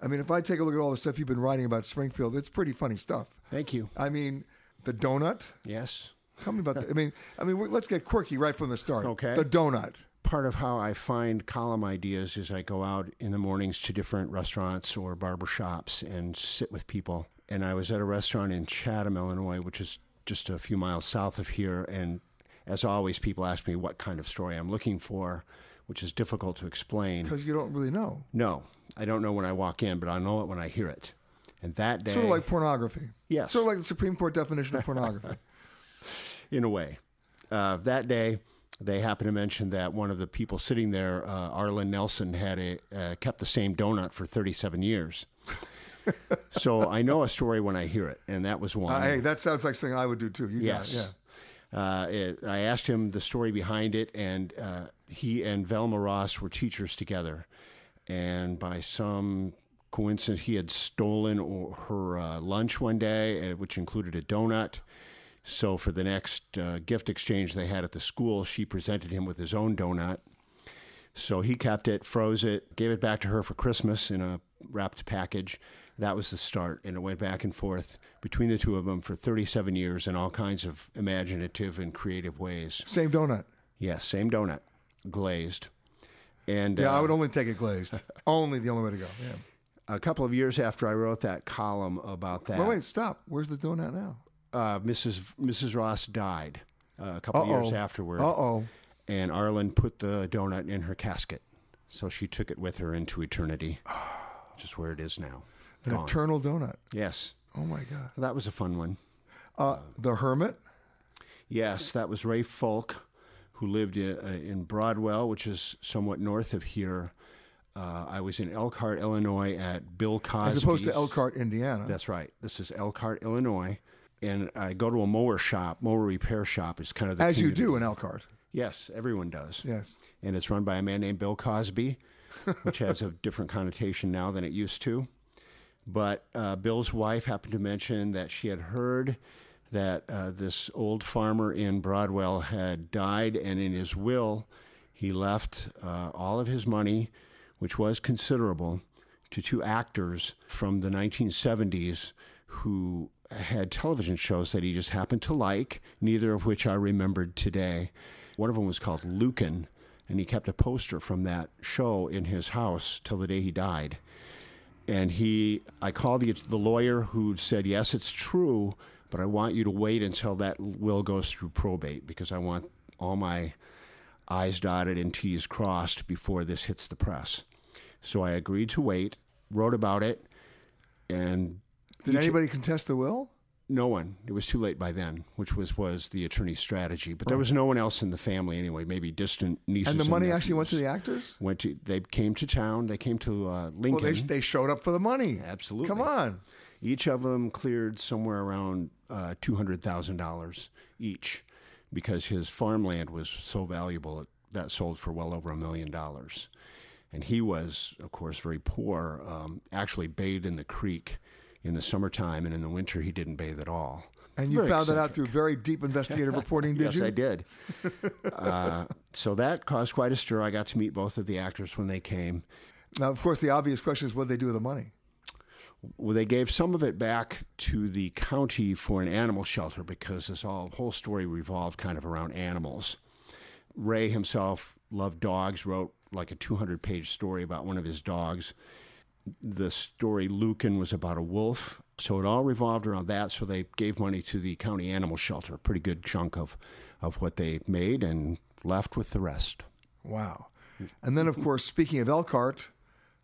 [0.00, 1.84] I mean, if I take a look at all the stuff you've been writing about
[1.84, 3.26] Springfield, it's pretty funny stuff.
[3.50, 3.90] Thank you.
[3.94, 4.44] I mean,
[4.84, 5.52] the donut.
[5.66, 6.12] Yes.
[6.40, 6.88] Tell me about that.
[6.88, 9.04] I mean, I mean, let's get quirky right from the start.
[9.04, 9.34] Okay.
[9.34, 9.96] The donut.
[10.22, 13.92] Part of how I find column ideas is I go out in the mornings to
[13.92, 17.26] different restaurants or barber shops and sit with people.
[17.50, 21.04] And I was at a restaurant in Chatham, Illinois, which is just a few miles
[21.04, 21.84] south of here.
[21.84, 22.22] And
[22.68, 25.44] as always, people ask me what kind of story I'm looking for,
[25.86, 27.24] which is difficult to explain.
[27.24, 28.22] Because you don't really know.
[28.32, 28.62] No,
[28.96, 31.12] I don't know when I walk in, but I know it when I hear it.
[31.62, 33.08] And that day, Sort of like pornography.
[33.28, 33.52] Yes.
[33.52, 35.36] Sort of like the Supreme Court definition of pornography.
[36.50, 36.98] in a way.
[37.50, 38.38] Uh, that day,
[38.80, 42.58] they happened to mention that one of the people sitting there, uh, Arlen Nelson, had
[42.58, 45.26] a uh, kept the same donut for 37 years.
[46.52, 48.94] so I know a story when I hear it, and that was one.
[48.94, 50.48] Uh, hey, that sounds like something I would do too.
[50.48, 50.94] You yes.
[50.94, 51.00] got.
[51.00, 51.06] Yeah.
[51.72, 56.40] Uh, it, I asked him the story behind it, and uh, he and Velma Ross
[56.40, 57.46] were teachers together.
[58.06, 59.52] And by some
[59.90, 61.38] coincidence, he had stolen
[61.88, 64.80] her uh, lunch one day, uh, which included a donut.
[65.42, 69.24] So for the next uh, gift exchange they had at the school, she presented him
[69.24, 70.18] with his own donut.
[71.14, 74.40] So he kept it, froze it, gave it back to her for Christmas in a
[74.70, 75.60] wrapped package.
[75.98, 79.00] That was the start, and it went back and forth between the two of them
[79.00, 82.80] for 37 years in all kinds of imaginative and creative ways.
[82.86, 83.44] Same donut.
[83.78, 84.60] Yes, same donut,
[85.10, 85.68] glazed.
[86.46, 88.00] And Yeah, I uh, would only take it glazed.
[88.26, 89.06] only the only way to go.
[89.20, 89.94] Yeah.
[89.96, 93.22] a couple of years after I wrote that column about that, Wait, wait, stop.
[93.26, 94.16] Where's the donut now?
[94.52, 95.20] uh, Mrs.
[95.40, 95.74] Mrs.
[95.74, 96.60] Ross died
[97.00, 98.20] uh, a couple of years afterward.
[98.20, 98.64] Uh-oh.
[99.08, 101.42] And Arlen put the donut in her casket,
[101.88, 103.80] so she took it with her into eternity,
[104.54, 105.42] which is where it is now.
[105.84, 106.04] An Gone.
[106.04, 106.76] eternal donut.
[106.92, 107.32] Yes.
[107.56, 108.10] Oh my God.
[108.16, 108.96] That was a fun one.
[109.56, 110.58] Uh, the Hermit.
[111.48, 112.96] Yes, that was Ray Folk,
[113.54, 117.12] who lived in, uh, in Broadwell, which is somewhat north of here.
[117.74, 120.56] Uh, I was in Elkhart, Illinois, at Bill Cosby's.
[120.58, 121.84] As opposed to Elkhart, Indiana.
[121.88, 122.30] That's right.
[122.42, 123.78] This is Elkhart, Illinois,
[124.20, 126.80] and I go to a mower shop, mower repair shop.
[126.80, 127.62] It's kind of the As you community.
[127.62, 128.26] do in Elkhart.
[128.52, 129.62] Yes, everyone does.
[129.64, 129.96] Yes.
[130.22, 131.98] And it's run by a man named Bill Cosby,
[132.62, 135.06] which has a different connotation now than it used to.
[135.90, 139.16] But uh, Bill's wife happened to mention that she had heard
[139.72, 144.46] that uh, this old farmer in Broadwell had died, and in his will,
[144.92, 147.10] he left uh, all of his money,
[147.58, 148.82] which was considerable,
[149.30, 152.12] to two actors from the 1970s
[152.46, 157.34] who had television shows that he just happened to like, neither of which I remembered
[157.34, 157.92] today.
[158.36, 159.68] One of them was called Lucan,
[160.08, 163.50] and he kept a poster from that show in his house till the day he
[163.50, 163.98] died.
[164.88, 168.74] And he, I called the, the lawyer who said, Yes, it's true,
[169.10, 172.70] but I want you to wait until that will goes through probate because I want
[172.98, 173.52] all my
[174.28, 177.44] I's dotted and T's crossed before this hits the press.
[178.00, 179.16] So I agreed to wait,
[179.52, 180.24] wrote about it,
[181.10, 181.60] and
[182.04, 183.30] Did each- anybody contest the will?
[183.68, 184.16] No one.
[184.26, 187.14] It was too late by then, which was was the attorney's strategy.
[187.14, 188.84] But there was no one else in the family anyway.
[188.84, 189.92] Maybe distant nieces.
[189.92, 191.36] And the money actually went to the actors?
[191.40, 191.76] Went to.
[191.84, 192.86] They came to town.
[192.86, 193.92] They came to uh, Lincoln.
[193.92, 195.40] Well, they, they showed up for the money.
[195.44, 195.88] Absolutely.
[195.88, 196.40] Come on.
[196.80, 201.44] Each of them cleared somewhere around uh, two hundred thousand dollars each,
[201.92, 206.48] because his farmland was so valuable that sold for well over a million dollars,
[207.12, 209.20] and he was, of course, very poor.
[209.28, 211.18] Um, actually, bathed in the creek
[211.68, 214.04] in the summertime, and in the winter he didn't bathe at all.
[214.36, 217.04] And you Very found that out through very deep investigative reporting, did yes, you?
[217.04, 217.44] I did.
[218.32, 220.40] uh, so that caused quite a stir.
[220.40, 222.44] I got to meet both of the actors when they came.
[222.98, 224.92] Now, of course, the obvious question is what did they do with the money?
[225.96, 230.26] Well, they gave some of it back to the county for an animal shelter because
[230.26, 232.96] this all whole story revolved kind of around animals.
[233.76, 238.54] Ray himself loved dogs, wrote like a 200 page story about one of his dogs.
[239.42, 241.82] The story Lucan was about a wolf.
[241.98, 243.32] So it all revolved around that.
[243.32, 246.56] So they gave money to the county animal shelter, a pretty good chunk of,
[247.02, 249.62] of what they made, and left with the rest.
[250.04, 250.46] Wow.
[251.02, 252.68] And then, of course, speaking of Elkhart,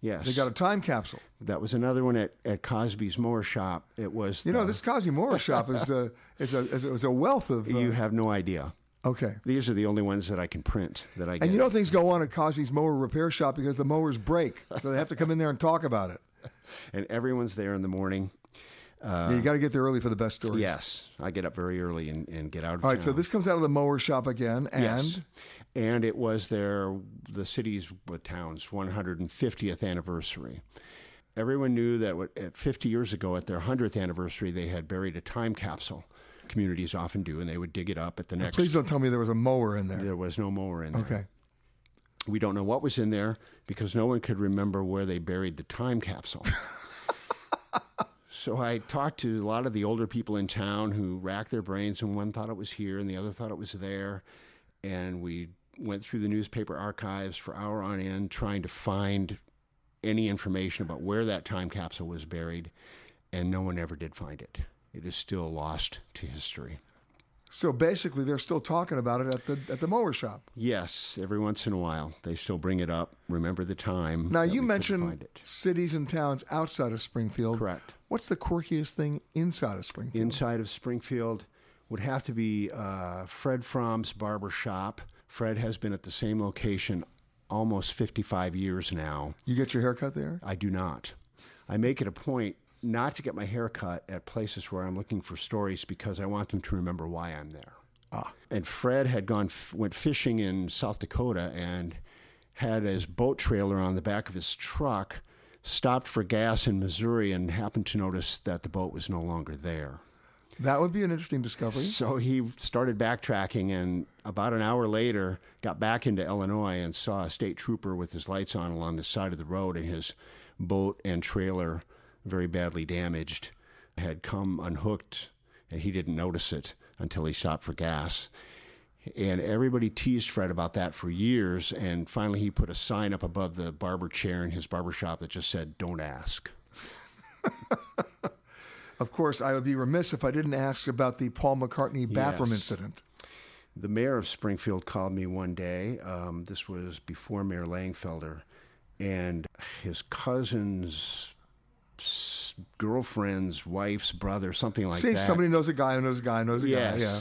[0.00, 0.26] Yes.
[0.26, 1.20] they got a time capsule.
[1.40, 3.86] That was another one at, at Cosby's Mower Shop.
[3.96, 7.04] It was You know, this Cosby Moore shop is a, is a, is a, is
[7.04, 7.66] a wealth of.
[7.68, 8.74] Uh, You have no idea.
[9.04, 9.34] Okay.
[9.44, 11.44] These are the only ones that I can print that I get.
[11.44, 14.64] and you know things go on at Cosby's mower repair shop because the mowers break,
[14.80, 16.20] so they have to come in there and talk about it.
[16.92, 18.30] and everyone's there in the morning.
[19.02, 20.60] Uh, Yeah, you got to get there early for the best stories.
[20.62, 22.76] Yes, I get up very early and, and get out.
[22.76, 23.16] Of All right, so town.
[23.16, 25.20] this comes out of the mower shop again, and Yes.
[25.74, 26.96] and it was their
[27.30, 27.88] the city's
[28.22, 30.62] town's 150th anniversary.
[31.36, 35.20] Everyone knew that at 50 years ago, at their 100th anniversary, they had buried a
[35.20, 36.04] time capsule.
[36.48, 38.56] Communities often do, and they would dig it up at the next.
[38.56, 39.98] please don't tell me there was a mower in there.
[39.98, 41.02] There was no mower in there.
[41.02, 41.24] Okay.
[42.26, 43.36] We don't know what was in there
[43.66, 46.46] because no one could remember where they buried the time capsule.
[48.30, 51.62] so I talked to a lot of the older people in town who racked their
[51.62, 54.22] brains, and one thought it was here and the other thought it was there.
[54.82, 59.38] And we went through the newspaper archives for hour on end trying to find
[60.02, 62.70] any information about where that time capsule was buried,
[63.32, 64.58] and no one ever did find it.
[64.94, 66.78] It is still lost to history.
[67.50, 70.50] So basically, they're still talking about it at the at the mower shop.
[70.56, 73.16] Yes, every once in a while they still bring it up.
[73.28, 74.28] Remember the time.
[74.30, 77.58] Now you mentioned cities and towns outside of Springfield.
[77.60, 77.92] Correct.
[78.08, 80.20] What's the quirkiest thing inside of Springfield?
[80.22, 81.46] inside of Springfield
[81.88, 85.00] would have to be uh, Fred Fromm's barber shop.
[85.28, 87.04] Fred has been at the same location
[87.48, 89.34] almost 55 years now.
[89.44, 90.40] You get your haircut there?
[90.42, 91.14] I do not.
[91.68, 94.96] I make it a point not to get my hair cut at places where I'm
[94.96, 97.72] looking for stories because I want them to remember why I'm there.
[98.12, 98.32] Ah.
[98.50, 101.96] And Fred had gone went fishing in South Dakota and
[102.54, 105.22] had his boat trailer on the back of his truck,
[105.62, 109.56] stopped for gas in Missouri and happened to notice that the boat was no longer
[109.56, 110.00] there.
[110.60, 111.82] That would be an interesting discovery.
[111.82, 117.24] So he started backtracking, and about an hour later, got back into Illinois and saw
[117.24, 120.14] a state trooper with his lights on along the side of the road, and his
[120.60, 121.82] boat and trailer,
[122.24, 123.50] very badly damaged,
[123.98, 125.30] had come unhooked,
[125.70, 128.28] and he didn't notice it until he stopped for gas.
[129.16, 133.22] And everybody teased Fred about that for years, and finally he put a sign up
[133.22, 136.50] above the barber chair in his barber shop that just said, "Don't ask."
[139.00, 142.50] Of course, I would be remiss if I didn't ask about the Paul McCartney bathroom
[142.50, 142.58] Yes.
[142.60, 143.02] incident.
[143.76, 145.98] The mayor of Springfield called me one day.
[145.98, 148.42] Um, this was before Mayor Langfelder,
[149.00, 149.46] and
[149.82, 151.33] his cousin's
[152.78, 155.18] girlfriend's wife's brother, something like See, that.
[155.18, 157.00] somebody knows a guy who knows a guy who knows a yes, guy.
[157.00, 157.20] Yeah.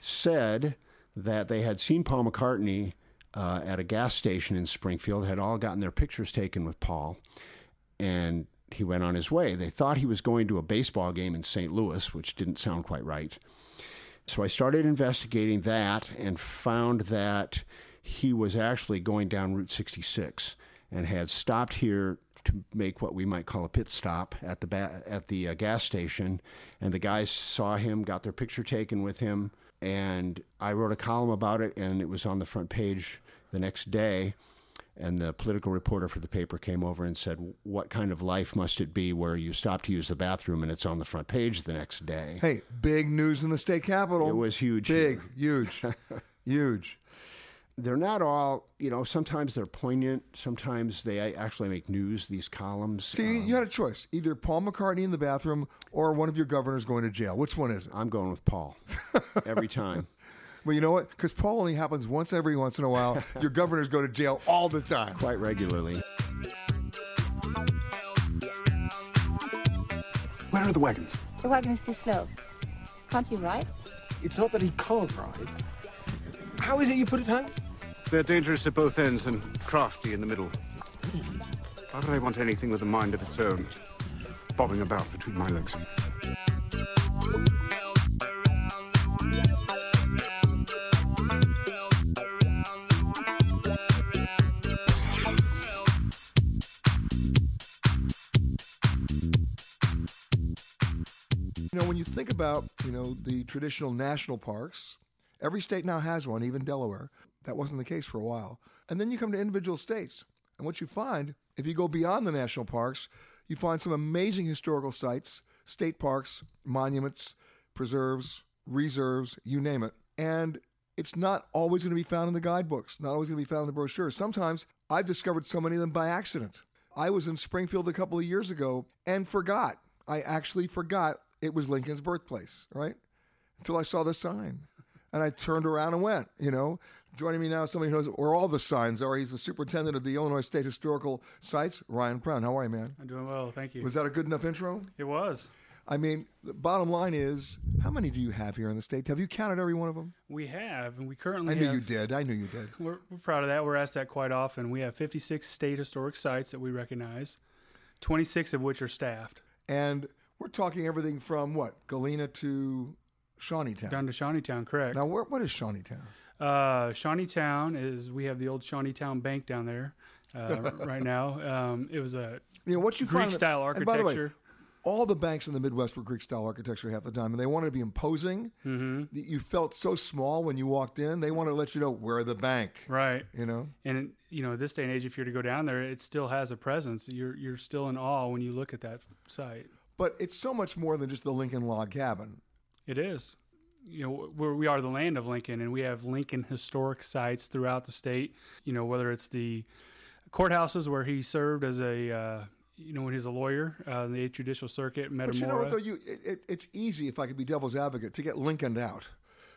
[0.00, 0.76] said
[1.16, 2.92] that they had seen Paul McCartney
[3.34, 7.16] uh, at a gas station in Springfield, had all gotten their pictures taken with Paul,
[7.98, 9.54] and he went on his way.
[9.54, 11.72] They thought he was going to a baseball game in St.
[11.72, 13.38] Louis, which didn't sound quite right.
[14.26, 17.64] So I started investigating that and found that
[18.02, 20.54] he was actually going down Route 66
[20.90, 24.66] and had stopped here to make what we might call a pit stop at the
[24.66, 26.40] ba- at the uh, gas station.
[26.80, 30.96] And the guys saw him, got their picture taken with him, and I wrote a
[30.96, 33.20] column about it, and it was on the front page
[33.52, 34.34] the next day.
[35.00, 38.56] And the political reporter for the paper came over and said, "What kind of life
[38.56, 41.28] must it be where you stop to use the bathroom and it's on the front
[41.28, 44.28] page the next day?" Hey, big news in the state capital.
[44.28, 44.88] It was huge.
[44.88, 45.84] Big, huge,
[46.44, 46.98] huge.
[47.80, 49.04] They're not all, you know.
[49.04, 50.24] Sometimes they're poignant.
[50.34, 52.26] Sometimes they actually make news.
[52.26, 53.04] These columns.
[53.04, 56.36] See, you um, had a choice: either Paul McCartney in the bathroom or one of
[56.36, 57.36] your governors going to jail.
[57.36, 57.92] Which one is it?
[57.94, 58.76] I'm going with Paul
[59.46, 60.08] every time.
[60.64, 61.08] Well, you know what?
[61.10, 63.22] Because Paul only happens once every once in a while.
[63.40, 65.14] Your governors go to jail all the time.
[65.14, 66.02] Quite regularly.
[70.50, 71.12] Where are the wagons?
[71.42, 72.26] The wagon is too slow.
[73.08, 73.68] Can't you ride?
[74.24, 75.48] It's not that he can't ride.
[76.58, 77.46] How is it you put it home?
[78.10, 80.50] They're dangerous at both ends and crafty in the middle.
[81.90, 83.66] Why would I want anything with a mind of its own,
[84.56, 85.76] bobbing about between my legs?
[101.70, 104.96] You know, when you think about, you know, the traditional national parks,
[105.42, 107.10] every state now has one, even Delaware.
[107.44, 108.60] That wasn't the case for a while.
[108.88, 110.24] And then you come to individual states.
[110.58, 113.08] And what you find, if you go beyond the national parks,
[113.46, 117.34] you find some amazing historical sites, state parks, monuments,
[117.74, 119.92] preserves, reserves, you name it.
[120.18, 120.58] And
[120.96, 123.48] it's not always going to be found in the guidebooks, not always going to be
[123.48, 124.16] found in the brochures.
[124.16, 126.62] Sometimes I've discovered so many of them by accident.
[126.96, 129.76] I was in Springfield a couple of years ago and forgot.
[130.08, 132.96] I actually forgot it was Lincoln's birthplace, right?
[133.58, 134.60] Until I saw the sign.
[135.12, 136.80] And I turned around and went, you know.
[137.18, 139.16] Joining me now is somebody who knows where all the signs are.
[139.16, 142.44] He's the superintendent of the Illinois State Historical Sites, Ryan Brown.
[142.44, 142.94] How are you, man?
[143.00, 143.82] I'm doing well, thank you.
[143.82, 144.86] Was that a good enough intro?
[144.98, 145.50] It was.
[145.88, 149.08] I mean, the bottom line is, how many do you have here in the state?
[149.08, 150.14] Have you counted every one of them?
[150.28, 152.12] We have, and we currently I knew have, you did.
[152.12, 152.68] I knew you did.
[152.78, 153.64] We're, we're proud of that.
[153.64, 154.70] We're asked that quite often.
[154.70, 157.38] We have 56 state historic sites that we recognize,
[158.00, 159.42] 26 of which are staffed.
[159.68, 160.06] And
[160.38, 161.84] we're talking everything from what?
[161.88, 162.94] Galena to
[163.40, 163.90] Shawneetown.
[163.90, 164.94] Down to Shawneetown, correct.
[164.94, 166.02] Now, where, what is Shawneetown?
[166.40, 169.94] Uh, Shawneetown is, we have the old Shawneetown Bank down there
[170.34, 171.40] uh, right now.
[171.40, 174.34] Um, it was a You know, what you Greek style and by the way, architecture.
[174.84, 177.46] all the banks in the Midwest were Greek style architecture half the time, and they
[177.46, 178.52] wanted to be imposing.
[178.64, 179.04] Mm-hmm.
[179.12, 181.20] You felt so small when you walked in.
[181.20, 182.84] They wanted to let you know we're the bank.
[182.88, 183.24] Right.
[183.36, 183.68] You know?
[183.84, 186.28] And you know, this day and age, if you're to go down there, it still
[186.28, 187.08] has a presence.
[187.08, 189.66] You're you're still in awe when you look at that site.
[189.96, 192.40] But it's so much more than just the Lincoln log cabin.
[192.86, 193.34] It is.
[193.86, 197.46] You know, we're, we are the land of Lincoln, and we have Lincoln historic sites
[197.46, 198.34] throughout the state.
[198.64, 199.64] You know, whether it's the
[200.30, 202.44] courthouses where he served as a, uh,
[202.76, 205.28] you know, when he was a lawyer uh, in the Eighth Judicial Circuit, Metamora.
[205.32, 205.76] But you know what, though?
[205.76, 209.04] You, it, it, it's easy, if I could be devil's advocate, to get Lincolned out.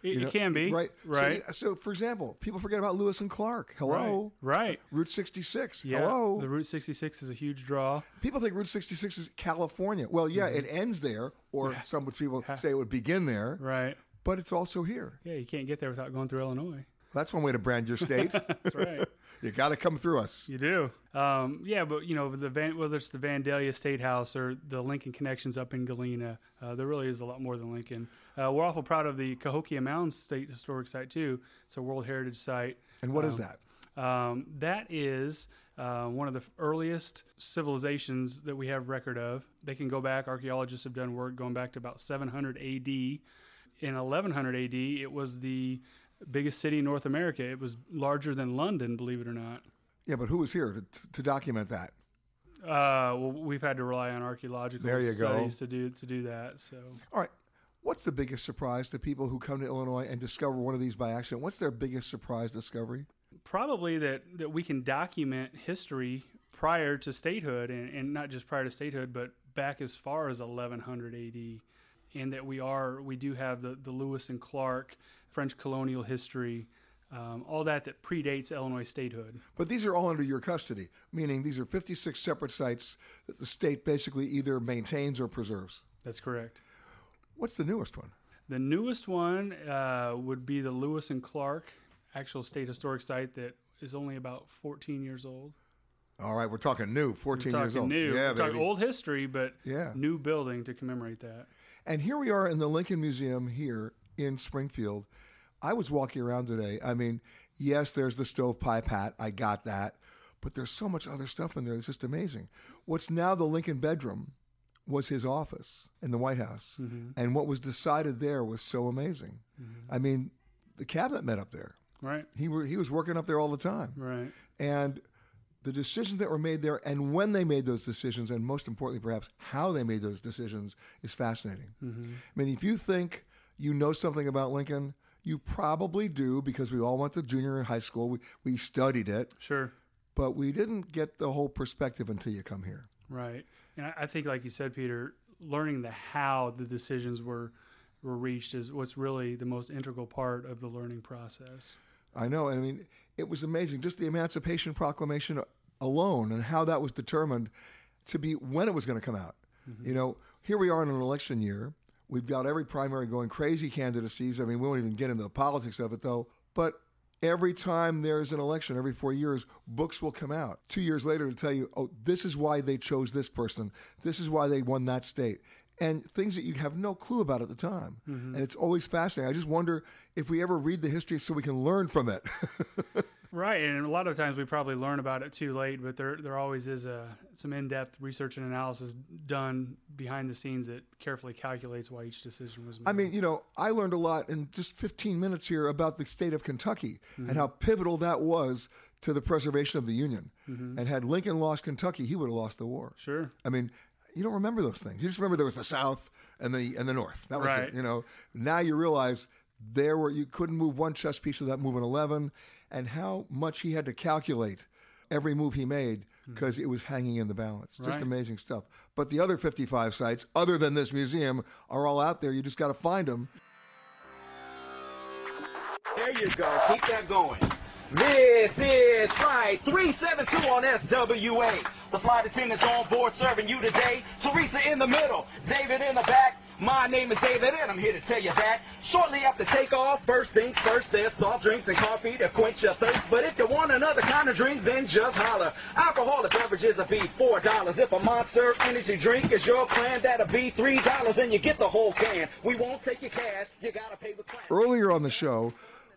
[0.03, 0.89] It- You it can be, Right.
[1.05, 1.43] right.
[1.47, 3.76] So, so, for example, people forget about Lewis and Clark.
[3.78, 4.32] Hello.
[4.41, 4.57] Right.
[4.57, 4.80] right.
[4.91, 5.86] Route 66.
[5.86, 6.39] Yeah, Hello.
[6.41, 8.01] the Route 66 is a huge draw.
[8.22, 10.07] People think Route 66 is California.
[10.09, 10.55] Well, yeah, Mhm.
[10.55, 11.82] it ends there, or Yeah.
[11.84, 13.57] some people say it would begin there.
[13.61, 13.95] Right.
[14.24, 15.19] But it's also here.
[15.24, 16.86] Yeah, you can't get there without going through Illinois.
[17.13, 18.32] That's one way to brand your state.
[18.47, 19.05] That's right.
[19.41, 20.47] you got to come through us.
[20.47, 20.91] You do.
[21.13, 24.82] Um, yeah, but you know, the Van, whether it's the Vandalia State House or the
[24.82, 28.07] Lincoln connections up in Galena, uh, there really is a lot more than Lincoln.
[28.41, 31.41] Uh, we're awful proud of the Cahokia Mounds State Historic Site too.
[31.65, 32.78] It's a World Heritage Site.
[33.01, 33.45] And what is Um,
[33.97, 34.01] that?
[34.01, 35.47] Um, that is
[35.78, 39.45] uh, one of the earliest civilizations that we have record of.
[39.63, 40.28] They can go back.
[40.30, 43.22] Archaeologists have done work going back to about 700 A.D.
[43.82, 45.82] In 1100 A.D., it was the
[46.29, 47.43] biggest city in North America.
[47.43, 49.61] It was larger than London, believe it or not.
[50.05, 51.91] Yeah, but who was here to, to document that?
[52.63, 55.25] Uh, well, we've had to rely on archaeological you go.
[55.25, 56.59] studies to do to do that.
[56.59, 56.77] So
[57.11, 57.29] All right.
[57.84, 60.95] What's the biggest surprise to people who come to Illinois and discover one of these
[60.95, 61.41] by accident?
[61.41, 63.07] What's their biggest surprise discovery?
[63.43, 68.63] probably that that we can document history prior to statehood, and, and not just prior
[68.63, 71.59] to statehood, but back as far as 1100 AD,
[72.14, 74.95] and that we are we do have the the Lewis and Clark
[75.30, 76.68] French colonial history.
[77.14, 79.41] Um, all that that predates Illinois statehood.
[79.57, 82.97] But these are all under your custody, meaning these are 56 separate sites
[83.28, 85.82] that the state basically either maintains or preserves.
[86.05, 86.62] That's correct.
[87.36, 88.12] What's the newest one?
[88.47, 91.74] The newest one uh, would be the Lewis and Clark
[92.16, 95.51] actual state historic site that is only about 14 years old.
[96.22, 97.89] All right, we're talking new, 14 We're years old.
[97.89, 98.14] New.
[98.14, 99.91] Yeah, We're talking old history, but Yeah.
[99.95, 101.47] new building to commemorate that.
[101.86, 105.05] And here we are in the Lincoln Museum here in Springfield.
[105.61, 106.79] I was walking around today.
[106.84, 107.21] I mean,
[107.57, 109.13] yes, there's the stovepipe hat.
[109.19, 109.95] I got that.
[110.43, 111.75] but there's so much other stuff in there.
[111.75, 112.49] It's just amazing.
[112.86, 114.32] What's now the Lincoln bedroom
[114.88, 117.13] was his office in the White House, Mhm.
[117.15, 119.41] and what was decided there was so amazing.
[119.88, 120.32] I mean,
[120.77, 121.75] the cabinet met up there.
[122.01, 122.25] Right.
[122.36, 123.93] He were he was working up there all the time.
[123.95, 124.32] Right.
[124.57, 124.99] And
[125.64, 128.99] the decisions that were made there and when they made those decisions and most importantly
[128.99, 131.76] perhaps how they made those decisions is fascinating.
[131.84, 132.14] Mhm.
[132.14, 133.26] I mean, if you think
[133.57, 137.68] you know something about Lincoln, you probably do because we all went to junior and
[137.68, 138.09] high school.
[138.09, 139.34] We we studied it.
[139.39, 139.72] Sure.
[140.16, 142.89] But we didn't get the whole perspective until you come here.
[143.07, 143.45] Right.
[143.78, 147.51] And I think, like you said, Peter, learning the how the decisions were
[148.01, 151.78] were reached is what's really the most integral part of the learning process.
[152.16, 152.49] I know.
[152.49, 152.86] I mean,
[153.18, 153.82] it was amazing.
[153.82, 155.41] Just the Emancipation Proclamation
[155.80, 157.49] alone and how that was determined
[158.07, 159.36] to be when it was going to come out.
[159.70, 159.88] Mm-hmm.
[159.88, 161.74] You know, here we are in an election year.
[162.09, 164.39] We've got every primary going crazy candidacies.
[164.41, 166.28] I mean, we won't even get into the politics of it, though.
[166.53, 166.74] But
[167.24, 171.30] every time there's an election, every four years, books will come out two years later
[171.30, 173.72] to tell you, oh, this is why they chose this person.
[174.03, 175.41] This is why they won that state.
[175.82, 177.97] And things that you have no clue about at the time.
[178.07, 178.34] Mhm.
[178.36, 179.29] And it's always fascinating.
[179.29, 179.84] I just wonder
[180.15, 182.23] if we ever read the history so we can learn from it.
[183.34, 186.17] Right, and a lot of times we probably learn about it too late, but there
[186.17, 188.93] there always is a some in depth research and analysis
[189.25, 192.89] done behind the scenes that carefully calculates why each decision was made.
[192.89, 196.05] I mean, you know, I learned a lot in just 15 minutes here about the
[196.05, 197.29] state of Kentucky Mhm.
[197.29, 198.67] and how pivotal that was
[198.99, 200.32] to the preservation of the Union.
[200.49, 200.77] Mhm.
[200.77, 202.95] And had Lincoln lost Kentucky, he would have lost the war.
[202.97, 203.32] Sure.
[203.45, 203.71] I mean,
[204.16, 205.01] you don't remember those things.
[205.01, 206.09] You just remember there was the South
[206.39, 207.26] and the and the North.
[207.30, 207.64] That was Right.
[207.70, 207.74] it.
[207.74, 208.03] You know,
[208.34, 209.28] now you realize
[209.74, 212.32] there were you couldn't move one chess piece without moving 11,
[212.72, 214.66] and how much he had to calculate
[215.09, 216.34] every move he made hmm.
[216.34, 217.78] because it was hanging in the balance.
[217.78, 218.01] Just Right.
[218.01, 218.64] amazing stuff.
[218.95, 222.32] But the other 55 sites, other than this museum, are all out there.
[222.32, 223.28] You just got to find them.
[225.95, 226.59] There you go.
[226.70, 227.39] Keep that going.
[227.94, 231.68] This is Flight 372 on SWA.
[231.92, 234.02] The flight attendants on board serving you today.
[234.22, 236.42] Teresa in the middle, David in the back.
[236.58, 240.32] My name is David, and I'm here to tell you that shortly after takeoff, first
[240.32, 243.10] things first, there's soft drinks and coffee to quench your thirst.
[243.10, 245.52] But if you want another kind of drink, then just holler.
[245.76, 247.78] Alcoholic beverages will be four dollars.
[247.78, 251.58] If a Monster Energy drink is your plan, that'll be three dollars, and you get
[251.58, 252.30] the whole can.
[252.42, 253.48] We won't take your cash.
[253.62, 254.39] You gotta pay with cash.
[254.50, 255.52] Earlier on the show,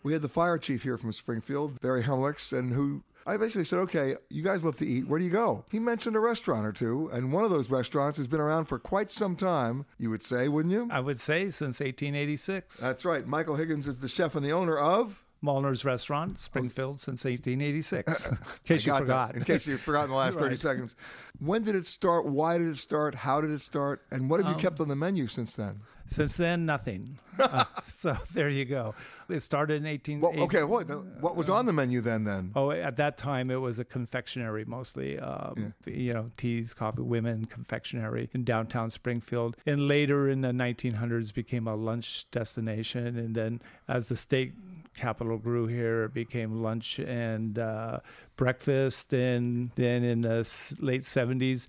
[0.05, 3.79] we had the fire chief here from Springfield, Barry Helmerichs, and who I basically said,
[3.81, 5.09] okay, you guys love to eat.
[5.09, 5.65] Where do you go?
[5.71, 8.79] He mentioned a restaurant or two, and one of those restaurants has been around for
[8.79, 10.89] quite some time, you would say, wouldn't you?
[10.91, 12.79] I would say since 1886.
[12.79, 13.27] That's right.
[13.27, 18.27] Michael Higgins is the chef and the owner of Maldaner's Restaurant, Springfield, since 1886.
[18.31, 19.29] In case you forgot.
[19.33, 19.37] that.
[19.37, 20.97] In case you forgot in the last 30 seconds.
[21.39, 22.25] When did it start?
[22.27, 23.15] Why did it start?
[23.15, 24.03] How did it start?
[24.11, 25.81] And what have you Um, kept on the menu since then?
[26.07, 27.19] Since then, nothing.
[27.37, 28.95] Uh, so there you go.
[29.29, 30.21] It started in 18.
[30.21, 30.85] Well, okay, what
[31.21, 32.23] what was on the menu then?
[32.23, 35.19] Then Oh, at that time it was a confectionery mostly.
[35.19, 39.57] Um, You know, teas, coffee, women, confectionery in downtown Springfield.
[39.67, 43.19] And later in the 1900s became a lunch destination.
[43.19, 44.55] And then as the state
[44.95, 48.01] capital grew here, it became lunch and uh,
[48.37, 49.13] breakfast.
[49.13, 50.39] And then in the
[50.81, 51.67] late 70s,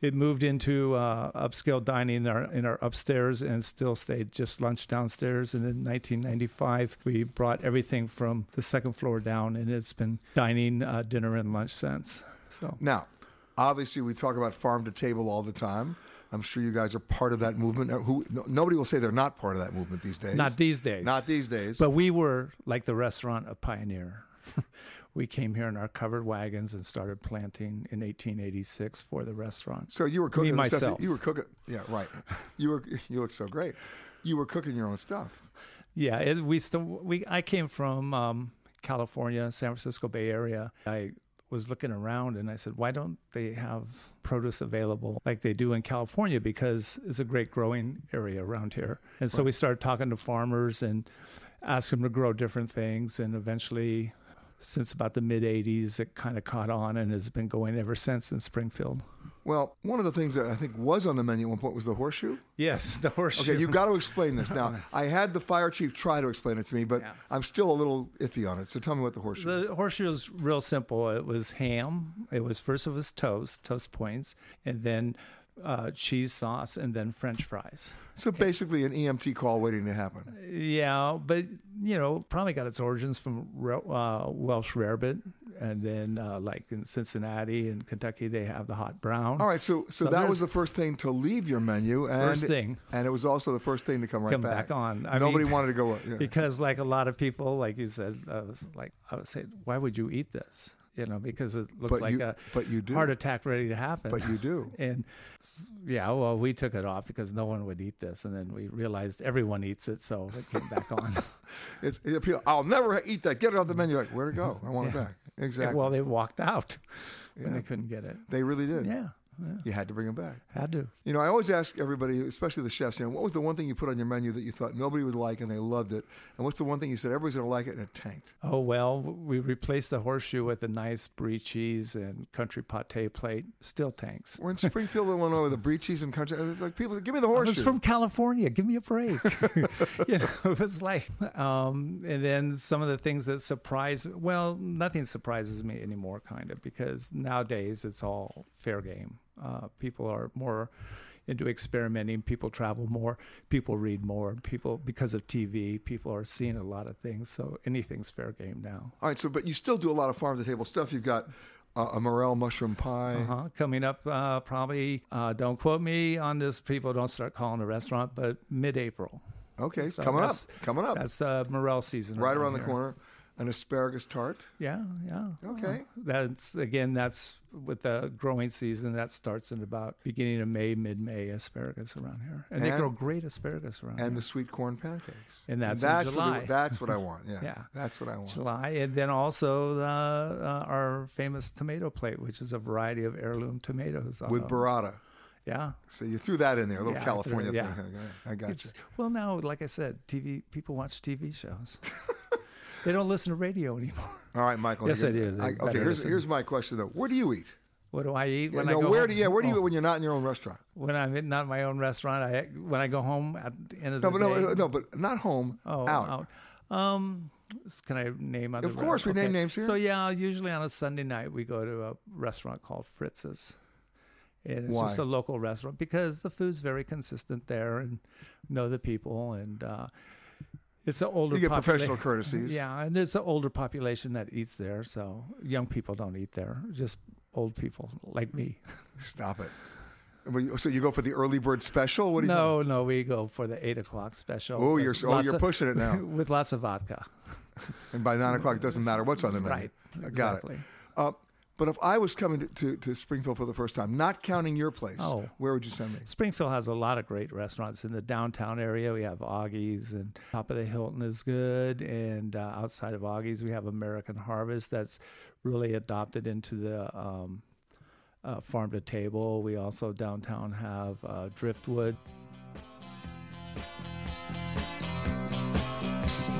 [0.00, 4.60] it moved into uh, upscale dining in our, in our upstairs and still stayed just
[4.60, 5.54] lunch downstairs.
[5.54, 10.82] And in 1995, we brought everything from the second floor down, and it's been dining,
[10.82, 12.22] uh, dinner, and lunch since.
[12.60, 13.06] So Now,
[13.56, 15.96] obviously, we talk about farm to table all the time.
[16.34, 17.90] I'm sure you guys are part of that movement.
[17.90, 20.34] Who no, nobody will say they're not part of that movement these days.
[20.34, 21.04] not these days.
[21.04, 21.78] Not these days.
[21.78, 24.24] But we were like the restaurant, a pioneer.
[25.14, 29.92] we came here in our covered wagons and started planting in 1886 for the restaurant.
[29.92, 30.98] So you were cooking Me the stuff.
[30.98, 31.44] You, you were cooking.
[31.68, 32.08] Yeah, right.
[32.58, 32.82] You were.
[33.08, 33.76] You look so great.
[34.24, 35.42] You were cooking your own stuff.
[35.94, 38.50] Yeah, it, we still we I came from um,
[38.82, 40.72] California, San Francisco Bay Area.
[40.84, 41.12] I
[41.50, 43.86] was looking around and I said, why don't they have
[44.24, 48.98] produce available like they do in California because it's a great growing area around here.
[49.20, 49.44] And so Right.
[49.46, 51.08] we started talking to farmers and
[51.62, 54.12] asked them to grow different things and eventually
[54.58, 57.94] since about the mid 80s it kind of caught on and has been going ever
[57.94, 59.02] since in Springfield.
[59.44, 61.74] Well, one of the things that I think was on the menu at one point
[61.74, 62.38] was the horseshoe.
[62.56, 63.52] Yes, the horseshoe.
[63.52, 64.50] Okay, you've got to explain this.
[64.50, 67.70] Now, I had the fire chief try to explain it to me, but I'm still
[67.70, 68.70] a little iffy on it.
[68.70, 69.68] So tell me what the horseshoe is.
[69.68, 71.10] The horseshoe is real simple.
[71.10, 72.26] It was ham.
[72.32, 74.34] It was first it was toast, toast points,
[74.64, 75.14] and then
[75.62, 77.92] uh, cheese sauce, and then French fries.
[78.14, 80.22] So basically, an EMT call waiting to happen.
[80.50, 81.46] Yeah, but
[81.82, 85.20] you know, probably got its origins from uh, Welsh rarebit,
[85.60, 89.40] and then uh, like in Cincinnati and Kentucky, they have the hot brown.
[89.40, 92.20] All right, so so, So that was the first thing to leave your menu, and
[92.20, 92.78] First thing.
[92.92, 95.06] and it was also the first thing to come right come back, on.
[95.06, 95.98] I Nobody mean, wanted to go.
[96.08, 96.16] Yeah.
[96.18, 99.44] because, like a lot of people, like you said, I was like I would say,
[99.64, 100.74] why would you eat this?
[100.96, 102.94] You know, because it looks But like you- a but you do.
[102.94, 104.10] heart attack ready to happen.
[104.10, 104.70] But you do.
[104.78, 105.04] And
[105.86, 108.68] yeah, well, we took it off because no one would eat this, and then we
[108.68, 111.14] realized everyone eats it, so it came back on.
[111.82, 112.42] It's, it appeal.
[112.46, 113.38] I'll never eat that.
[113.38, 113.96] Get it off the menu.
[113.96, 114.60] Like, where to go?
[114.66, 115.14] I want it back.
[115.38, 115.76] Exactly.
[115.76, 116.78] Well, they walked out
[117.36, 117.54] when Yeah.
[117.54, 118.16] they couldn't get it.
[118.28, 118.86] They really did.
[118.86, 119.08] Yeah.
[119.40, 119.54] Yeah.
[119.64, 120.36] You had to bring them back.
[120.52, 120.86] Had to.
[121.04, 123.54] You know, I always ask everybody, especially the chefs, you know, what was the one
[123.54, 125.92] thing you put on your menu that you thought nobody would like and they loved
[125.92, 126.04] it?
[126.36, 128.34] And what's the one thing you said everybody's going to like it and it tanked?
[128.42, 133.46] Oh well, we replaced the horseshoe with a nice brie cheese and country pate plate.
[133.60, 134.38] Still tanks.
[134.40, 136.38] We're in Springfield, Illinois, with the brie cheese and country.
[136.40, 137.50] It's like people, give me the I horseshoe.
[137.50, 138.50] was from California.
[138.50, 139.18] Give me a break.
[140.08, 141.08] you know, it was like,
[141.38, 144.06] um, and then some of the things that surprise.
[144.06, 149.18] Well, nothing surprises me anymore, kind of, because nowadays it's all fair game.
[149.42, 150.70] Uh, people are more
[151.26, 152.22] into experimenting.
[152.22, 153.18] People travel more.
[153.48, 154.36] People read more.
[154.42, 155.82] People because of TV.
[155.82, 157.30] People are seeing a lot of things.
[157.30, 158.92] So anything's fair game now.
[159.02, 160.92] All right, so but you still do a lot of farm to table stuff.
[160.92, 161.28] You've got
[161.76, 163.14] uh, a morel mushroom pie.
[163.14, 163.48] Uh-huh.
[163.56, 167.66] Coming up, uh, probably, uh, don't quote me on this, people don't start calling the
[167.66, 169.20] restaurant, but mid April.
[169.58, 170.96] Okay, coming up, coming up.
[170.96, 172.18] That's uh, morel season.
[172.18, 172.66] right around the here.
[172.66, 172.94] corner.
[173.36, 174.46] An asparagus tart.
[174.60, 175.26] Yeah, yeah.
[175.44, 175.80] Okay.
[175.80, 176.94] Uh, that's again.
[176.94, 178.92] That's with the growing season.
[178.92, 181.30] That starts in about beginning of May, mid-May.
[181.30, 184.04] Asparagus around here, and, they grow great asparagus around here.
[184.06, 184.20] And here.
[184.20, 185.40] the sweet corn pancakes.
[185.48, 186.38] And that's in that's July.
[186.38, 187.22] What that's what I want.
[187.26, 187.62] Yeah, Yeah.
[187.74, 188.28] that's what I want.
[188.30, 193.16] July, and then also the, uh, our famous tomato plate, which is a variety of
[193.18, 194.94] heirloom tomatoes With Uh, burrata.
[195.44, 195.72] Yeah.
[195.90, 197.92] So you threw that in there, a little Yeah, California threw it- thing.
[197.94, 198.30] yeah.
[198.30, 198.80] I got It's- you.
[198.96, 201.78] Well, now, like I said, TV people watch TV shows.
[202.84, 204.04] they don't listen to radio anymore.
[204.34, 204.88] All right, Michael.
[204.88, 205.30] Yes, I do.
[205.32, 206.10] They okay, here's listen.
[206.10, 206.86] here's my question though.
[206.86, 207.46] Where do you eat?
[207.90, 209.10] What do I eat when no, I go where home?
[209.10, 209.58] do yeah, where do you Oh.
[209.58, 210.58] eat when you're not in your own restaurant?
[210.74, 213.76] When I'm in, not in my own restaurant, I when I go home at the
[213.78, 214.40] end of No, the but day.
[214.40, 215.60] no, no, but not home.
[215.64, 216.26] Oh, out.
[216.70, 216.76] out.
[216.76, 217.30] Um,
[217.86, 218.66] can I name other?
[218.66, 219.64] Of course, we name names here.
[219.64, 223.56] So yeah, usually on a Sunday night we go to a restaurant called Fritz's.
[224.46, 228.00] And it's just a local restaurant because the food's very consistent there, and
[228.48, 229.86] know the people, and uh,
[230.86, 231.36] it's an older.
[231.36, 232.52] You get popula- professional courtesies.
[232.54, 236.62] Yeah, and there's an older population that eats there, so young people don't eat there,
[236.72, 236.98] just
[237.34, 238.58] old people like me.
[238.98, 239.50] Stop it.
[240.58, 242.14] So you go for the early bird special?
[242.14, 242.32] What do you?
[242.32, 244.62] No, no, we go for the eight o'clock special.
[244.62, 245.96] Oh, you're oh, you're of- pushing it now.
[246.02, 247.04] with lots of vodka.
[247.92, 249.54] and by nine o'clock, it doesn't matter what's on the menu.
[249.54, 249.70] Right,
[250.06, 250.58] I got it.
[250.96, 251.12] Uh,
[251.56, 254.56] but if I was coming to, to, to Springfield for the first time, not counting
[254.56, 255.28] your place, Oh.
[255.38, 256.00] where would you send me?
[256.04, 258.92] Springfield has a lot of great restaurants in the downtown area.
[258.92, 261.80] We have Augie's, and top of the Hilton is good.
[261.80, 264.98] And uh, outside of Augie's, we have American Harvest that's
[265.44, 267.42] really adopted into the um,
[268.24, 269.42] uh, farm to table.
[269.42, 271.96] We also downtown have uh, Driftwood.